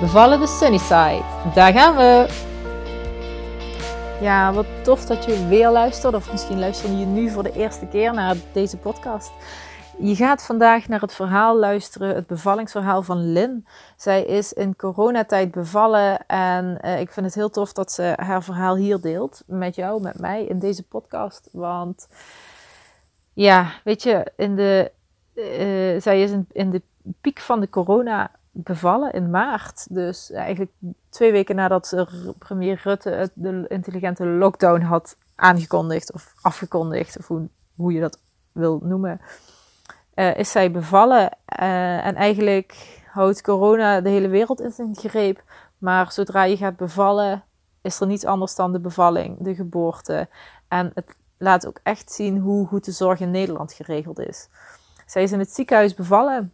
Bevallen 0.00 0.40
de 0.40 0.46
Sunnyside. 0.46 1.22
Daar 1.54 1.72
gaan 1.72 1.96
we! 1.96 2.26
Ja, 4.20 4.52
wat 4.52 4.66
tof 4.82 5.06
dat 5.06 5.24
je 5.24 5.46
weer 5.46 5.70
luistert. 5.70 6.14
Of 6.14 6.30
misschien 6.30 6.58
luister 6.58 6.90
je 6.90 7.06
nu 7.06 7.30
voor 7.30 7.42
de 7.42 7.52
eerste 7.52 7.86
keer 7.86 8.12
naar 8.14 8.36
deze 8.52 8.76
podcast. 8.76 9.30
Je 9.98 10.16
gaat 10.16 10.42
vandaag 10.42 10.88
naar 10.88 11.00
het 11.00 11.14
verhaal 11.14 11.58
luisteren, 11.58 12.14
het 12.14 12.26
bevallingsverhaal 12.26 13.02
van 13.02 13.32
Lynn. 13.32 13.66
Zij 13.96 14.24
is 14.24 14.52
in 14.52 14.76
coronatijd 14.76 15.50
bevallen 15.50 16.26
en 16.26 16.78
uh, 16.84 17.00
ik 17.00 17.12
vind 17.12 17.26
het 17.26 17.34
heel 17.34 17.50
tof 17.50 17.72
dat 17.72 17.92
ze 17.92 18.12
haar 18.16 18.42
verhaal 18.42 18.76
hier 18.76 19.00
deelt. 19.00 19.42
Met 19.46 19.74
jou, 19.74 20.02
met 20.02 20.18
mij, 20.18 20.44
in 20.44 20.58
deze 20.58 20.82
podcast. 20.82 21.48
Want 21.52 22.08
ja, 23.32 23.72
weet 23.84 24.02
je, 24.02 24.32
in 24.36 24.56
de, 24.56 24.92
uh, 25.34 26.00
zij 26.00 26.22
is 26.22 26.30
in, 26.30 26.46
in 26.52 26.70
de 26.70 26.82
piek 27.20 27.40
van 27.40 27.60
de 27.60 27.68
corona 27.68 28.30
bevallen 28.52 29.12
in 29.12 29.30
maart. 29.30 29.86
Dus 29.90 30.30
eigenlijk 30.30 30.72
twee 31.08 31.32
weken 31.32 31.56
nadat 31.56 32.06
premier 32.38 32.80
Rutte 32.84 33.30
de 33.34 33.64
intelligente 33.68 34.26
lockdown 34.26 34.80
had 34.80 35.16
aangekondigd 35.34 36.12
of 36.12 36.34
afgekondigd, 36.40 37.18
of 37.18 37.26
hoe, 37.74 37.92
je 37.92 38.00
dat 38.00 38.18
wil 38.52 38.80
noemen, 38.82 39.20
uh, 40.14 40.36
is 40.36 40.50
zij 40.50 40.70
bevallen. 40.70 41.36
Uh, 41.60 42.06
en 42.06 42.14
eigenlijk 42.14 43.00
houdt 43.12 43.42
corona 43.42 44.00
de 44.00 44.08
hele 44.08 44.28
wereld 44.28 44.60
in 44.60 44.72
zijn 44.72 44.96
greep. 44.96 45.42
Maar 45.78 46.12
zodra 46.12 46.42
je 46.42 46.56
gaat 46.56 46.76
bevallen, 46.76 47.44
is 47.82 48.00
er 48.00 48.06
niets 48.06 48.24
anders 48.24 48.54
dan 48.54 48.72
de 48.72 48.80
bevalling, 48.80 49.38
de 49.38 49.54
geboorte. 49.54 50.28
En 50.68 50.90
het 50.94 51.16
laat 51.38 51.66
ook 51.66 51.80
echt 51.82 52.12
zien 52.12 52.38
hoe 52.38 52.66
goed 52.66 52.84
de 52.84 52.92
zorg 52.92 53.20
in 53.20 53.30
Nederland 53.30 53.72
geregeld 53.72 54.18
is. 54.18 54.48
Zij 55.06 55.22
is 55.22 55.32
in 55.32 55.38
het 55.38 55.54
ziekenhuis 55.54 55.94
bevallen. 55.94 56.52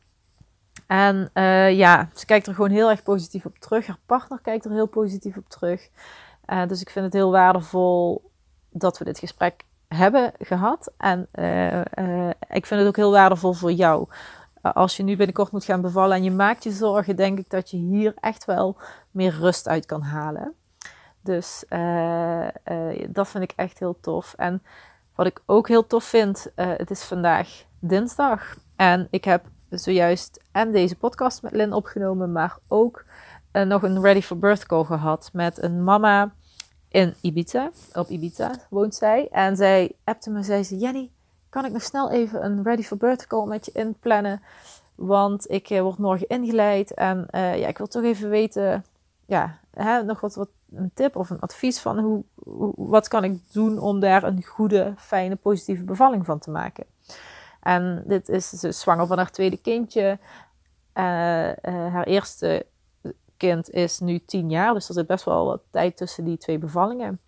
En 0.86 1.30
uh, 1.34 1.76
ja, 1.76 2.08
ze 2.14 2.26
kijkt 2.26 2.46
er 2.46 2.54
gewoon 2.54 2.70
heel 2.70 2.90
erg 2.90 3.02
positief 3.02 3.46
op 3.46 3.58
terug. 3.58 3.86
Haar 3.86 3.98
partner 4.06 4.40
kijkt 4.42 4.64
er 4.64 4.70
heel 4.70 4.86
positief 4.86 5.36
op 5.36 5.48
terug. 5.48 5.88
Uh, 6.46 6.66
dus 6.66 6.80
ik 6.80 6.90
vind 6.90 7.04
het 7.04 7.14
heel 7.14 7.30
waardevol 7.30 8.30
dat 8.70 8.98
we 8.98 9.04
dit 9.04 9.18
gesprek 9.18 9.64
hebben 9.88 10.32
gehad. 10.38 10.92
En 10.96 11.28
uh, 11.34 12.30
ik 12.50 12.66
vind 12.66 12.80
het 12.80 12.86
ook 12.86 12.96
heel 12.96 13.10
waardevol 13.10 13.52
voor 13.52 13.72
jou. 13.72 14.08
als 14.62 14.96
je 14.96 15.02
nu 15.02 15.16
binnenkort 15.16 15.52
moet 15.52 15.64
gaan 15.64 15.80
bevallen 15.80 16.16
en 16.16 16.22
je 16.22 16.30
maakt 16.30 16.64
je 16.64 16.70
zorgen, 16.70 17.16
denk 17.16 17.38
ik 17.38 17.50
dat 17.50 17.70
je 17.70 17.76
hier 17.76 18.14
echt 18.20 18.44
wel 18.44 18.76
meer 19.10 19.38
rust 19.38 19.68
uit 19.68 19.86
kan 19.86 20.02
halen. 20.02 20.54
Dus 21.20 21.64
dat 23.08 23.28
vind 23.28 23.42
ik 23.44 23.52
echt 23.56 23.78
heel 23.78 23.98
tof. 24.00 24.34
En 24.36 24.62
wat 25.14 25.26
ik 25.26 25.40
ook 25.46 25.68
heel 25.68 25.86
tof 25.86 26.04
vind, 26.04 26.52
het 26.54 26.90
is 26.90 27.02
vandaag 27.02 27.64
dinsdag. 27.78 28.56
En 28.76 29.08
ik 29.10 29.24
heb 29.24 29.44
zojuist 29.70 30.44
en 30.52 30.72
deze 30.72 30.96
podcast 30.96 31.42
met 31.42 31.52
Lynn 31.52 31.72
opgenomen, 31.72 32.32
maar 32.32 32.56
ook 32.68 33.04
uh, 33.52 33.62
nog 33.62 33.82
een 33.82 34.00
Ready 34.00 34.20
for 34.20 34.38
Birth 34.38 34.66
call 34.66 34.84
gehad 34.84 35.30
met 35.32 35.62
een 35.62 35.84
mama 35.84 36.32
in 36.88 37.14
Ibiza. 37.20 37.70
Op 37.94 38.08
Ibiza 38.08 38.54
woont 38.70 38.94
zij. 38.94 39.28
En 39.30 39.56
zij 39.56 39.92
appte 40.04 40.30
me, 40.30 40.42
zei 40.42 40.64
ze, 40.64 40.76
Jenny, 40.76 41.10
kan 41.48 41.64
ik 41.64 41.72
nog 41.72 41.82
snel 41.82 42.10
even 42.10 42.44
een 42.44 42.62
Ready 42.62 42.82
for 42.82 42.96
Birth 42.96 43.26
call 43.26 43.46
met 43.46 43.64
je 43.64 43.72
inplannen? 43.74 44.42
Want 44.94 45.50
ik 45.50 45.70
uh, 45.70 45.80
word 45.80 45.98
morgen 45.98 46.28
ingeleid 46.28 46.94
en 46.94 47.26
uh, 47.30 47.58
ja, 47.58 47.66
ik 47.66 47.78
wil 47.78 47.86
toch 47.86 48.02
even 48.02 48.28
weten, 48.28 48.84
ja, 49.26 49.58
hè, 49.70 50.02
nog 50.02 50.20
wat, 50.20 50.34
wat 50.34 50.48
een 50.74 50.90
tip 50.94 51.16
of 51.16 51.30
een 51.30 51.40
advies 51.40 51.78
van 51.78 51.98
hoe, 51.98 52.24
wat 52.76 53.08
kan 53.08 53.24
ik 53.24 53.52
doen 53.52 53.78
om 53.78 54.00
daar 54.00 54.24
een 54.24 54.44
goede, 54.44 54.94
fijne, 54.96 55.36
positieve 55.36 55.84
bevalling 55.84 56.24
van 56.24 56.38
te 56.38 56.50
maken. 56.50 56.84
En 57.66 58.02
dit 58.06 58.28
is 58.28 58.48
ze 58.48 58.72
zwanger 58.72 59.06
van 59.06 59.16
haar 59.16 59.30
tweede 59.30 59.56
kindje. 59.56 60.18
Uh, 60.94 61.48
uh, 61.48 61.54
haar 61.64 62.06
eerste 62.06 62.66
kind 63.36 63.70
is 63.70 63.98
nu 63.98 64.18
tien 64.18 64.50
jaar, 64.50 64.74
dus 64.74 64.88
er 64.88 64.94
zit 64.94 65.06
best 65.06 65.24
wel 65.24 65.46
wat 65.46 65.62
tijd 65.70 65.96
tussen 65.96 66.24
die 66.24 66.38
twee 66.38 66.58
bevallingen. 66.58 67.20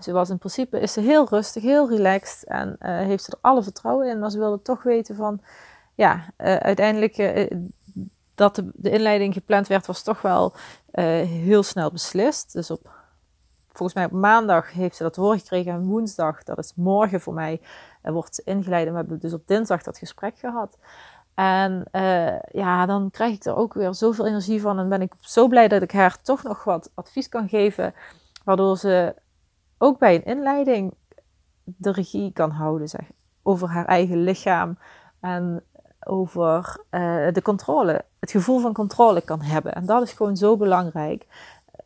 Ze 0.00 0.12
was 0.12 0.30
in 0.30 0.38
principe 0.38 0.80
is 0.80 0.92
ze 0.92 1.00
heel 1.00 1.28
rustig, 1.28 1.62
heel 1.62 1.88
relaxed 1.88 2.44
en 2.44 2.68
uh, 2.68 2.98
heeft 2.98 3.24
ze 3.24 3.30
er 3.30 3.38
alle 3.40 3.62
vertrouwen 3.62 4.08
in, 4.08 4.18
maar 4.18 4.30
ze 4.30 4.38
wilde 4.38 4.62
toch 4.62 4.82
weten 4.82 5.16
van, 5.16 5.40
ja, 5.94 6.24
uiteindelijk 6.36 7.16
dat 8.34 8.54
de, 8.54 8.70
de, 8.74 8.90
inleiding 8.90 9.34
gepland 9.34 9.66
werd, 9.66 9.86
was 9.86 10.02
toch 10.02 10.22
wel 10.22 10.52
heel 10.92 11.62
snel 11.62 11.90
beslist. 11.90 12.52
Dus 12.52 12.70
op, 12.70 12.90
volgens 13.68 13.94
mij 13.94 14.04
op 14.04 14.12
maandag 14.12 14.72
heeft 14.72 14.96
ze 14.96 15.02
dat 15.02 15.16
horen 15.16 15.38
gekregen 15.38 15.72
en 15.72 15.84
woensdag, 15.84 16.42
dat 16.42 16.58
is 16.58 16.72
morgen 16.74 17.20
voor 17.20 17.34
mij, 17.34 17.60
wordt 18.02 18.38
ingeleid. 18.38 18.86
En 18.86 18.92
we 18.92 18.98
hebben 18.98 19.18
dus 19.18 19.32
op 19.32 19.46
dinsdag 19.46 19.82
dat 19.82 19.98
gesprek 19.98 20.38
gehad. 20.38 20.78
En 21.34 21.84
uh, 21.92 22.38
ja, 22.40 22.86
dan 22.86 23.10
krijg 23.10 23.34
ik 23.34 23.44
er 23.44 23.56
ook 23.56 23.74
weer 23.74 23.94
zoveel 23.94 24.26
energie 24.26 24.60
van. 24.60 24.78
En 24.78 24.88
ben 24.88 25.02
ik 25.02 25.12
zo 25.20 25.48
blij 25.48 25.68
dat 25.68 25.82
ik 25.82 25.92
haar 25.92 26.22
toch 26.22 26.42
nog 26.42 26.64
wat 26.64 26.90
advies 26.94 27.28
kan 27.28 27.48
geven. 27.48 27.94
Waardoor 28.44 28.76
ze 28.76 29.14
ook 29.78 29.98
bij 29.98 30.14
een 30.14 30.24
inleiding 30.24 30.94
de 31.64 31.92
regie 31.92 32.32
kan 32.32 32.50
houden 32.50 32.88
zeg, 32.88 33.06
over 33.42 33.68
haar 33.68 33.86
eigen 33.86 34.22
lichaam. 34.22 34.78
En 35.20 35.64
over 36.04 36.76
uh, 36.90 37.32
de 37.32 37.42
controle, 37.42 38.04
het 38.20 38.30
gevoel 38.30 38.60
van 38.60 38.72
controle 38.72 39.20
kan 39.20 39.40
hebben. 39.40 39.74
En 39.74 39.86
dat 39.86 40.02
is 40.02 40.12
gewoon 40.12 40.36
zo 40.36 40.56
belangrijk. 40.56 41.26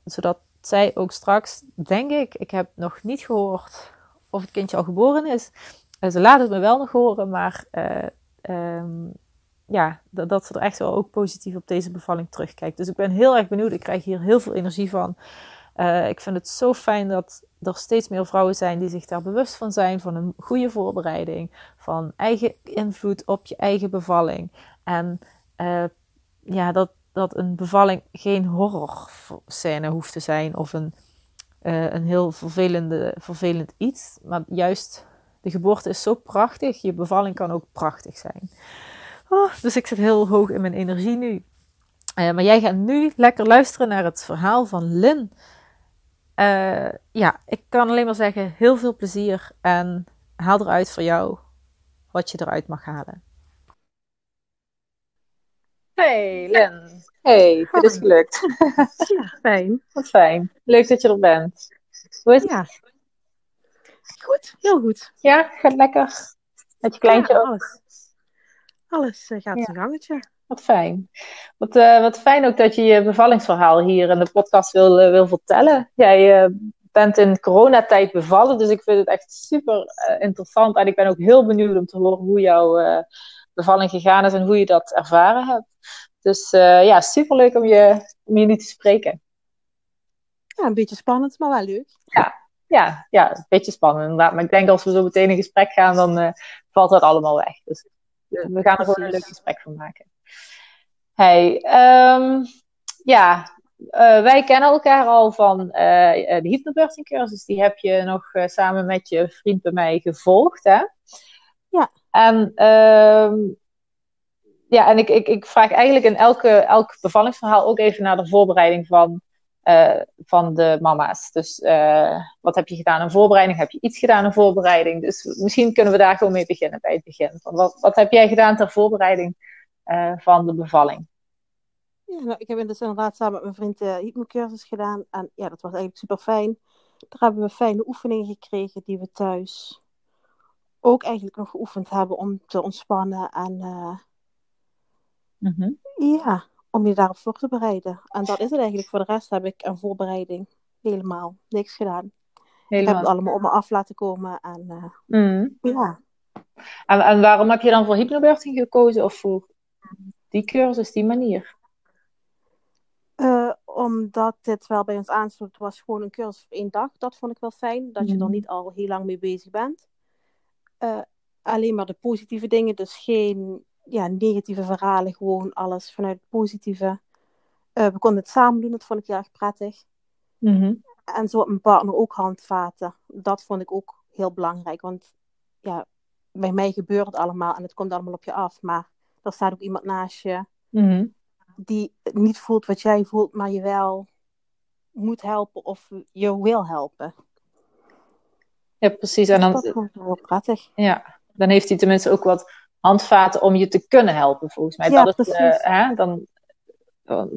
Zodat 0.05 0.39
zij 0.61 0.91
ook 0.95 1.13
straks, 1.13 1.63
denk 1.75 2.11
ik, 2.11 2.35
ik 2.35 2.51
heb 2.51 2.71
nog 2.75 3.03
niet 3.03 3.21
gehoord 3.21 3.93
of 4.31 4.41
het 4.41 4.51
kindje 4.51 4.77
al 4.77 4.85
geboren 4.85 5.27
is. 5.27 5.51
Eh, 5.99 6.11
ze 6.11 6.21
laat 6.21 6.41
het 6.41 6.51
me 6.51 6.59
wel 6.59 6.79
nog 6.79 6.93
horen, 6.93 7.29
maar 7.29 7.65
uh, 7.73 8.77
um, 8.79 9.13
ja, 9.67 10.01
dat, 10.11 10.29
dat, 10.29 10.47
ze 10.47 10.55
er 10.55 10.61
echt 10.61 10.79
wel 10.79 10.95
ook 10.95 11.11
positief 11.11 11.57
op 11.57 11.67
deze 11.67 11.91
bevalling 11.91 12.31
terugkijkt. 12.31 12.77
Dus 12.77 12.89
ik 12.89 12.97
ben 12.97 13.11
heel 13.11 13.37
erg 13.37 13.49
benieuwd. 13.49 13.73
Ik 13.73 13.81
krijg 13.81 14.05
hier 14.05 14.21
heel 14.21 14.41
veel 14.41 14.55
energie 14.55 14.91
van. 14.91 15.17
Uh, 15.77 16.09
ik 16.09 16.21
vind 16.21 16.37
het 16.37 16.49
zo 16.49 16.73
fijn 16.75 17.09
dat 17.09 17.43
er 17.63 17.77
steeds 17.77 18.09
meer 18.09 18.27
vrouwen 18.27 18.55
zijn 18.55 18.79
die 18.79 18.89
zich 18.89 19.05
daar 19.05 19.23
bewust 19.23 19.57
van 19.57 19.73
zijn. 19.73 20.01
Van 20.01 20.15
een 20.15 20.35
goede 20.39 20.71
voorbereiding. 20.71 21.51
Van 21.77 22.13
eigen 22.17 22.55
invloed 22.63 23.25
op 23.27 23.47
je 23.47 23.57
eigen 23.57 23.91
bevalling. 23.91 24.51
En 24.85 25.19
ja, 26.41 26.73
dat, 26.73 26.91
dat 27.13 27.37
een 27.37 27.55
bevalling 27.55 28.03
geen 28.13 28.45
horrorscène 28.45 29.89
hoeft 29.89 30.13
te 30.13 30.21
zijn. 30.21 30.57
Of 30.57 30.73
een, 30.73 30.95
een 31.63 32.07
heel 32.07 32.33
vervelende, 32.33 33.15
vervelend 33.19 33.73
iets. 33.77 34.19
Maar 34.23 34.43
juist 34.47 35.07
de 35.47 35.53
geboorte 35.53 35.89
is 35.89 36.03
zo 36.03 36.15
prachtig. 36.15 36.83
Je 36.83 36.93
bevalling 36.93 37.35
kan 37.35 37.51
ook 37.51 37.65
prachtig 37.73 38.17
zijn. 38.17 38.51
Oh, 39.29 39.55
dus 39.63 39.77
ik 39.77 39.87
zit 39.87 39.99
heel 39.99 40.29
hoog 40.29 40.51
in 40.51 40.61
mijn 40.61 40.73
energie 40.73 41.17
nu. 41.17 41.45
Uh, 42.19 42.31
maar 42.31 42.43
jij 42.43 42.61
gaat 42.61 42.75
nu 42.75 43.13
lekker 43.17 43.47
luisteren 43.47 43.89
naar 43.89 44.05
het 44.05 44.25
verhaal 44.25 44.67
van 44.67 44.99
Lynn. 44.99 45.33
Uh, 46.37 46.89
ja, 47.11 47.41
ik 47.47 47.63
kan 47.69 47.89
alleen 47.89 48.05
maar 48.05 48.15
zeggen, 48.15 48.55
heel 48.57 48.77
veel 48.77 48.97
plezier 48.97 49.51
en 49.61 50.05
haal 50.37 50.61
eruit 50.61 50.91
voor 50.91 51.03
jou 51.03 51.39
wat 52.11 52.31
je 52.31 52.41
eruit 52.41 52.67
mag 52.67 52.85
halen. 52.85 53.23
Hey 55.95 56.49
Lynn. 56.51 57.05
Hey, 57.23 57.69
het 57.71 57.85
is 57.85 57.97
gelukt. 57.97 58.41
Ja, 59.17 59.39
fijn. 59.43 59.83
Wat 59.93 60.09
fijn. 60.09 60.53
Leuk 60.65 60.89
dat 60.89 61.03
je 61.03 61.09
er 61.09 61.19
bent. 61.19 61.69
Hoe 62.23 62.35
is 62.35 62.43
het? 62.43 62.51
Ja, 62.51 62.67
Goed, 64.25 64.55
heel 64.61 64.81
goed. 64.81 65.13
Ja, 65.21 65.43
gaat 65.43 65.75
lekker. 65.75 66.35
Met 66.81 66.95
je 66.95 67.01
kleintje 67.01 67.33
ja, 67.35 67.39
ook. 67.41 67.47
alles. 67.47 67.81
Alles 68.89 69.31
uh, 69.31 69.41
gaat 69.43 69.57
Ja. 69.59 69.65
zijn 69.65 69.77
gangetje. 69.77 70.23
Wat 70.47 70.61
fijn. 70.61 71.11
Wat, 71.57 71.77
eh, 71.77 72.01
wat 72.01 72.19
fijn 72.21 72.45
ook 72.45 72.57
dat 72.57 72.75
je 72.75 72.83
je 72.83 73.03
bevallingsverhaal 73.03 73.81
hier 73.85 74.11
in 74.11 74.19
de 74.19 74.31
podcast 74.33 74.73
wil, 74.73 75.01
eh, 75.01 75.11
wil 75.11 75.27
vertellen. 75.29 75.91
Jij 75.95 76.43
eh, 76.45 76.51
bent 76.93 77.19
in 77.19 77.41
coronatijd 77.41 78.13
bevallen, 78.13 78.59
dus 78.59 78.69
ik 78.69 78.83
vind 78.83 78.99
het 78.99 79.09
echt 79.09 79.33
super 79.33 79.83
eh, 79.85 80.21
interessant. 80.21 80.77
En 80.77 80.87
ik 80.87 80.95
ben 80.95 81.07
ook 81.07 81.19
heel 81.19 81.47
benieuwd 81.47 81.77
om 81.77 81.87
te 81.87 81.97
horen 81.99 82.19
hoe 82.19 82.41
jouw 82.41 82.79
eh, 82.79 83.03
bevalling 83.55 83.91
gegaan 83.91 84.25
is 84.25 84.33
en 84.33 84.43
hoe 84.47 84.59
je 84.59 84.67
dat 84.67 84.93
ervaren 84.95 85.47
hebt. 85.47 85.67
Dus 86.21 86.51
eh, 86.53 86.85
ja, 86.85 87.01
super 87.01 87.37
leuk 87.37 87.55
om 87.55 87.65
je, 87.65 88.13
om 88.25 88.37
je 88.37 88.47
nu 88.47 88.57
te 88.57 88.65
spreken. 88.67 89.21
Ja, 90.47 90.65
een 90.67 90.75
beetje 90.75 90.97
spannend, 90.97 91.39
maar 91.39 91.49
wel 91.51 91.65
leuk. 91.65 91.89
Ja, 92.05 92.35
ja, 92.67 93.07
een 93.11 93.47
beetje 93.49 93.73
spannend 93.73 94.03
inderdaad. 94.03 94.33
Maar 94.33 94.45
ik 94.45 94.51
denk 94.51 94.69
als 94.69 94.85
we 94.85 94.91
zo 94.93 95.03
meteen 95.03 95.31
in 95.31 95.37
gesprek 95.37 95.73
gaan, 95.73 95.97
dan 95.97 96.19
eh, 96.19 96.33
valt 96.71 96.91
dat 96.91 97.03
allemaal 97.03 97.37
weg. 97.37 97.61
Dus 97.65 97.89
eh, 98.29 98.47
we 98.47 98.63
gaan 98.63 98.77
er 98.77 98.85
gewoon 98.85 99.05
een 99.05 99.11
leuk 99.11 99.27
gesprek 99.27 99.61
van 99.61 99.75
maken. 99.75 100.07
Hey, 101.15 101.61
ehm, 101.61 102.45
ja, 103.05 103.51
eh, 103.91 104.23
wij 104.23 104.45
kennen 104.45 104.69
elkaar 104.69 105.07
al 105.07 105.33
van 105.33 105.67
de 105.69 106.41
hypnobirthing 106.43 107.07
cursus. 107.07 107.45
Die 107.45 107.63
heb 107.63 107.79
je 107.79 108.03
nog 108.03 108.31
samen 108.45 108.87
met 108.87 109.09
je 109.09 109.29
vriend 109.29 109.63
bij 109.63 109.73
mij 109.73 109.99
gevolgd, 109.99 110.65
hè? 110.65 110.81
Ja. 111.69 111.91
En, 112.11 112.53
ehm, 112.55 113.37
ja, 114.69 114.89
en 114.89 114.99
ik, 114.99 115.09
ik, 115.09 115.29
ik 115.29 115.47
vraag 115.47 115.71
eigenlijk 115.71 116.05
in 116.05 116.17
elke, 116.17 116.49
elk 116.49 116.99
bevallingsverhaal 117.01 117.67
ook 117.67 117.79
even 117.79 118.03
naar 118.03 118.17
de 118.17 118.29
voorbereiding 118.29 118.87
van, 118.87 119.21
van 120.19 120.55
de 120.55 120.79
mama's. 120.81 121.31
Dus 121.31 121.59
wat 122.41 122.55
heb 122.55 122.69
je 122.69 122.77
gedaan 122.77 123.03
in 123.03 123.11
voorbereiding? 123.11 123.59
Heb 123.59 123.71
je 123.71 123.81
iets 123.81 123.99
gedaan 123.99 124.25
in 124.25 124.33
voorbereiding? 124.33 125.03
Dus 125.03 125.25
misschien 125.25 125.73
kunnen 125.73 125.93
we 125.93 125.99
daar 125.99 126.17
gewoon 126.17 126.33
mee 126.33 126.47
beginnen 126.47 126.81
bij 126.81 126.93
het 126.93 127.05
begin. 127.05 127.41
Wat, 127.43 127.81
wat 127.81 127.97
heb 127.97 128.13
jij 128.13 128.29
gedaan 128.29 128.57
ter 128.57 128.71
voorbereiding 128.71 129.37
van 130.17 130.47
de 130.47 130.55
bevalling? 130.55 131.07
Ja, 132.05 132.21
nou, 132.21 132.35
ik 132.39 132.49
heb 132.49 132.69
dus 132.69 132.81
inderdaad 132.81 133.17
samen 133.17 133.33
met 133.33 133.43
mijn 133.43 133.55
vriend 133.55 133.79
de 133.79 133.99
hypnocursus 134.03 134.65
gedaan. 134.65 135.05
En 135.11 135.31
ja, 135.35 135.49
dat 135.49 135.61
was 135.61 135.73
eigenlijk 135.73 135.97
super 135.97 136.19
fijn. 136.19 136.59
Daar 136.99 137.21
hebben 137.21 137.43
we 137.43 137.49
fijne 137.51 137.87
oefeningen 137.87 138.27
gekregen 138.27 138.83
die 138.85 138.99
we 138.99 139.11
thuis 139.13 139.83
ook 140.81 141.03
eigenlijk 141.03 141.37
nog 141.37 141.51
geoefend 141.51 141.91
hebben 141.91 142.17
om 142.17 142.41
te 142.47 142.63
ontspannen. 142.63 143.29
En 143.31 143.53
uh, 143.61 143.99
ja, 145.97 146.45
om 146.77 146.87
je 146.87 146.95
daarop 146.95 147.17
voor 147.17 147.33
te 147.33 147.49
bereiden. 147.49 148.01
En 148.09 148.25
dat 148.25 148.41
is 148.41 148.51
het 148.51 148.59
eigenlijk. 148.59 148.89
Voor 148.89 148.99
de 148.99 149.13
rest 149.13 149.31
heb 149.31 149.45
ik 149.45 149.67
een 149.67 149.79
voorbereiding 149.79 150.49
helemaal 150.81 151.37
niks 151.49 151.77
gedaan. 151.77 152.13
Helemaal. 152.69 152.81
Ik 152.81 152.87
heb 152.87 152.97
het 152.97 153.07
allemaal 153.07 153.35
op 153.35 153.41
me 153.41 153.49
af 153.49 153.71
laten 153.71 153.95
komen. 153.95 154.41
En 154.41 154.93
uh, 155.07 155.73
ja. 155.75 156.01
En, 156.87 157.01
en 157.01 157.21
waarom 157.21 157.51
heb 157.51 157.61
je 157.61 157.71
dan 157.71 157.85
voor 157.85 157.97
hypnobirthing 157.97 158.59
gekozen? 158.59 159.05
Of 159.05 159.15
voor 159.15 159.49
die 160.29 160.45
cursus, 160.45 160.93
die 160.93 161.05
manier? 161.05 161.57
Uh, 163.17 163.53
omdat 163.65 164.37
dit 164.41 164.67
wel 164.67 164.85
bij 164.85 164.97
ons 164.97 165.09
aansloot, 165.09 165.49
het 165.49 165.59
was 165.59 165.81
gewoon 165.81 166.03
een 166.03 166.11
cursus 166.11 166.47
voor 166.49 166.59
één 166.59 166.71
dag. 166.71 166.91
Dat 166.99 167.17
vond 167.17 167.33
ik 167.33 167.39
wel 167.41 167.51
fijn, 167.51 167.93
dat 167.93 168.09
je 168.09 168.15
er 168.15 168.21
mhm. 168.21 168.31
niet 168.31 168.47
al 168.47 168.73
heel 168.75 168.87
lang 168.87 169.05
mee 169.05 169.19
bezig 169.19 169.51
bent. 169.51 169.89
Uh, 170.79 171.01
alleen 171.43 171.75
maar 171.75 171.87
de 171.87 171.97
positieve 172.01 172.47
dingen, 172.47 172.77
dus 172.77 172.97
geen 172.97 173.65
ja, 173.89 174.07
negatieve 174.07 174.65
verhalen, 174.65 175.15
gewoon 175.15 175.53
alles 175.53 175.93
vanuit 175.93 176.21
het 176.21 176.29
positieve. 176.29 177.01
Uh, 177.75 177.87
we 177.87 177.99
konden 177.99 178.21
het 178.21 178.29
samen 178.29 178.61
doen, 178.61 178.71
dat 178.71 178.85
vond 178.85 179.01
ik 179.01 179.07
heel 179.07 179.17
erg 179.17 179.33
prettig. 179.33 179.85
Mhm. 180.39 180.75
En 181.05 181.29
zo 181.29 181.39
had 181.39 181.47
mijn 181.47 181.61
partner 181.61 181.95
ook 181.95 182.13
handvaten. 182.13 182.95
Dat 183.07 183.43
vond 183.43 183.61
ik 183.61 183.73
ook 183.73 184.05
heel 184.11 184.33
belangrijk, 184.33 184.81
want 184.81 185.15
ja, 185.61 185.87
bij 186.33 186.53
mij 186.53 186.73
gebeurt 186.73 187.07
het 187.07 187.17
allemaal 187.17 187.55
en 187.55 187.63
het 187.63 187.75
komt 187.75 187.93
allemaal 187.93 188.13
op 188.13 188.25
je 188.25 188.33
af. 188.33 188.63
Maar 188.63 188.89
er 189.23 189.33
staat 189.33 189.53
ook 189.53 189.61
iemand 189.61 189.85
naast 189.85 190.23
je. 190.23 190.45
Mm 190.69 191.15
die 191.57 191.93
niet 192.03 192.39
voelt 192.39 192.67
wat 192.67 192.81
jij 192.81 193.05
voelt, 193.05 193.33
maar 193.33 193.51
je 193.51 193.63
wel 193.63 194.07
moet 194.91 195.23
helpen 195.23 195.65
of 195.65 195.91
je 196.13 196.43
wil 196.43 196.67
helpen. 196.67 197.15
Ja, 198.79 198.89
precies. 198.89 199.29
En 199.29 199.41
dan, 199.41 199.53
dat 199.53 199.65
is 199.65 199.73
wel 199.93 200.19
prettig. 200.23 200.71
Ja, 200.75 201.19
dan 201.33 201.49
heeft 201.49 201.69
hij 201.69 201.79
tenminste 201.79 202.11
ook 202.11 202.25
wat 202.25 202.51
handvaten 202.81 203.43
om 203.43 203.55
je 203.55 203.69
te 203.69 203.89
kunnen 203.89 204.15
helpen, 204.15 204.51
volgens 204.51 204.77
mij. 204.77 204.91
Ja, 204.91 205.05
dat 205.05 205.19
is, 205.19 205.29
uh, 205.29 205.51
hè, 205.57 205.95
dan, 205.95 206.27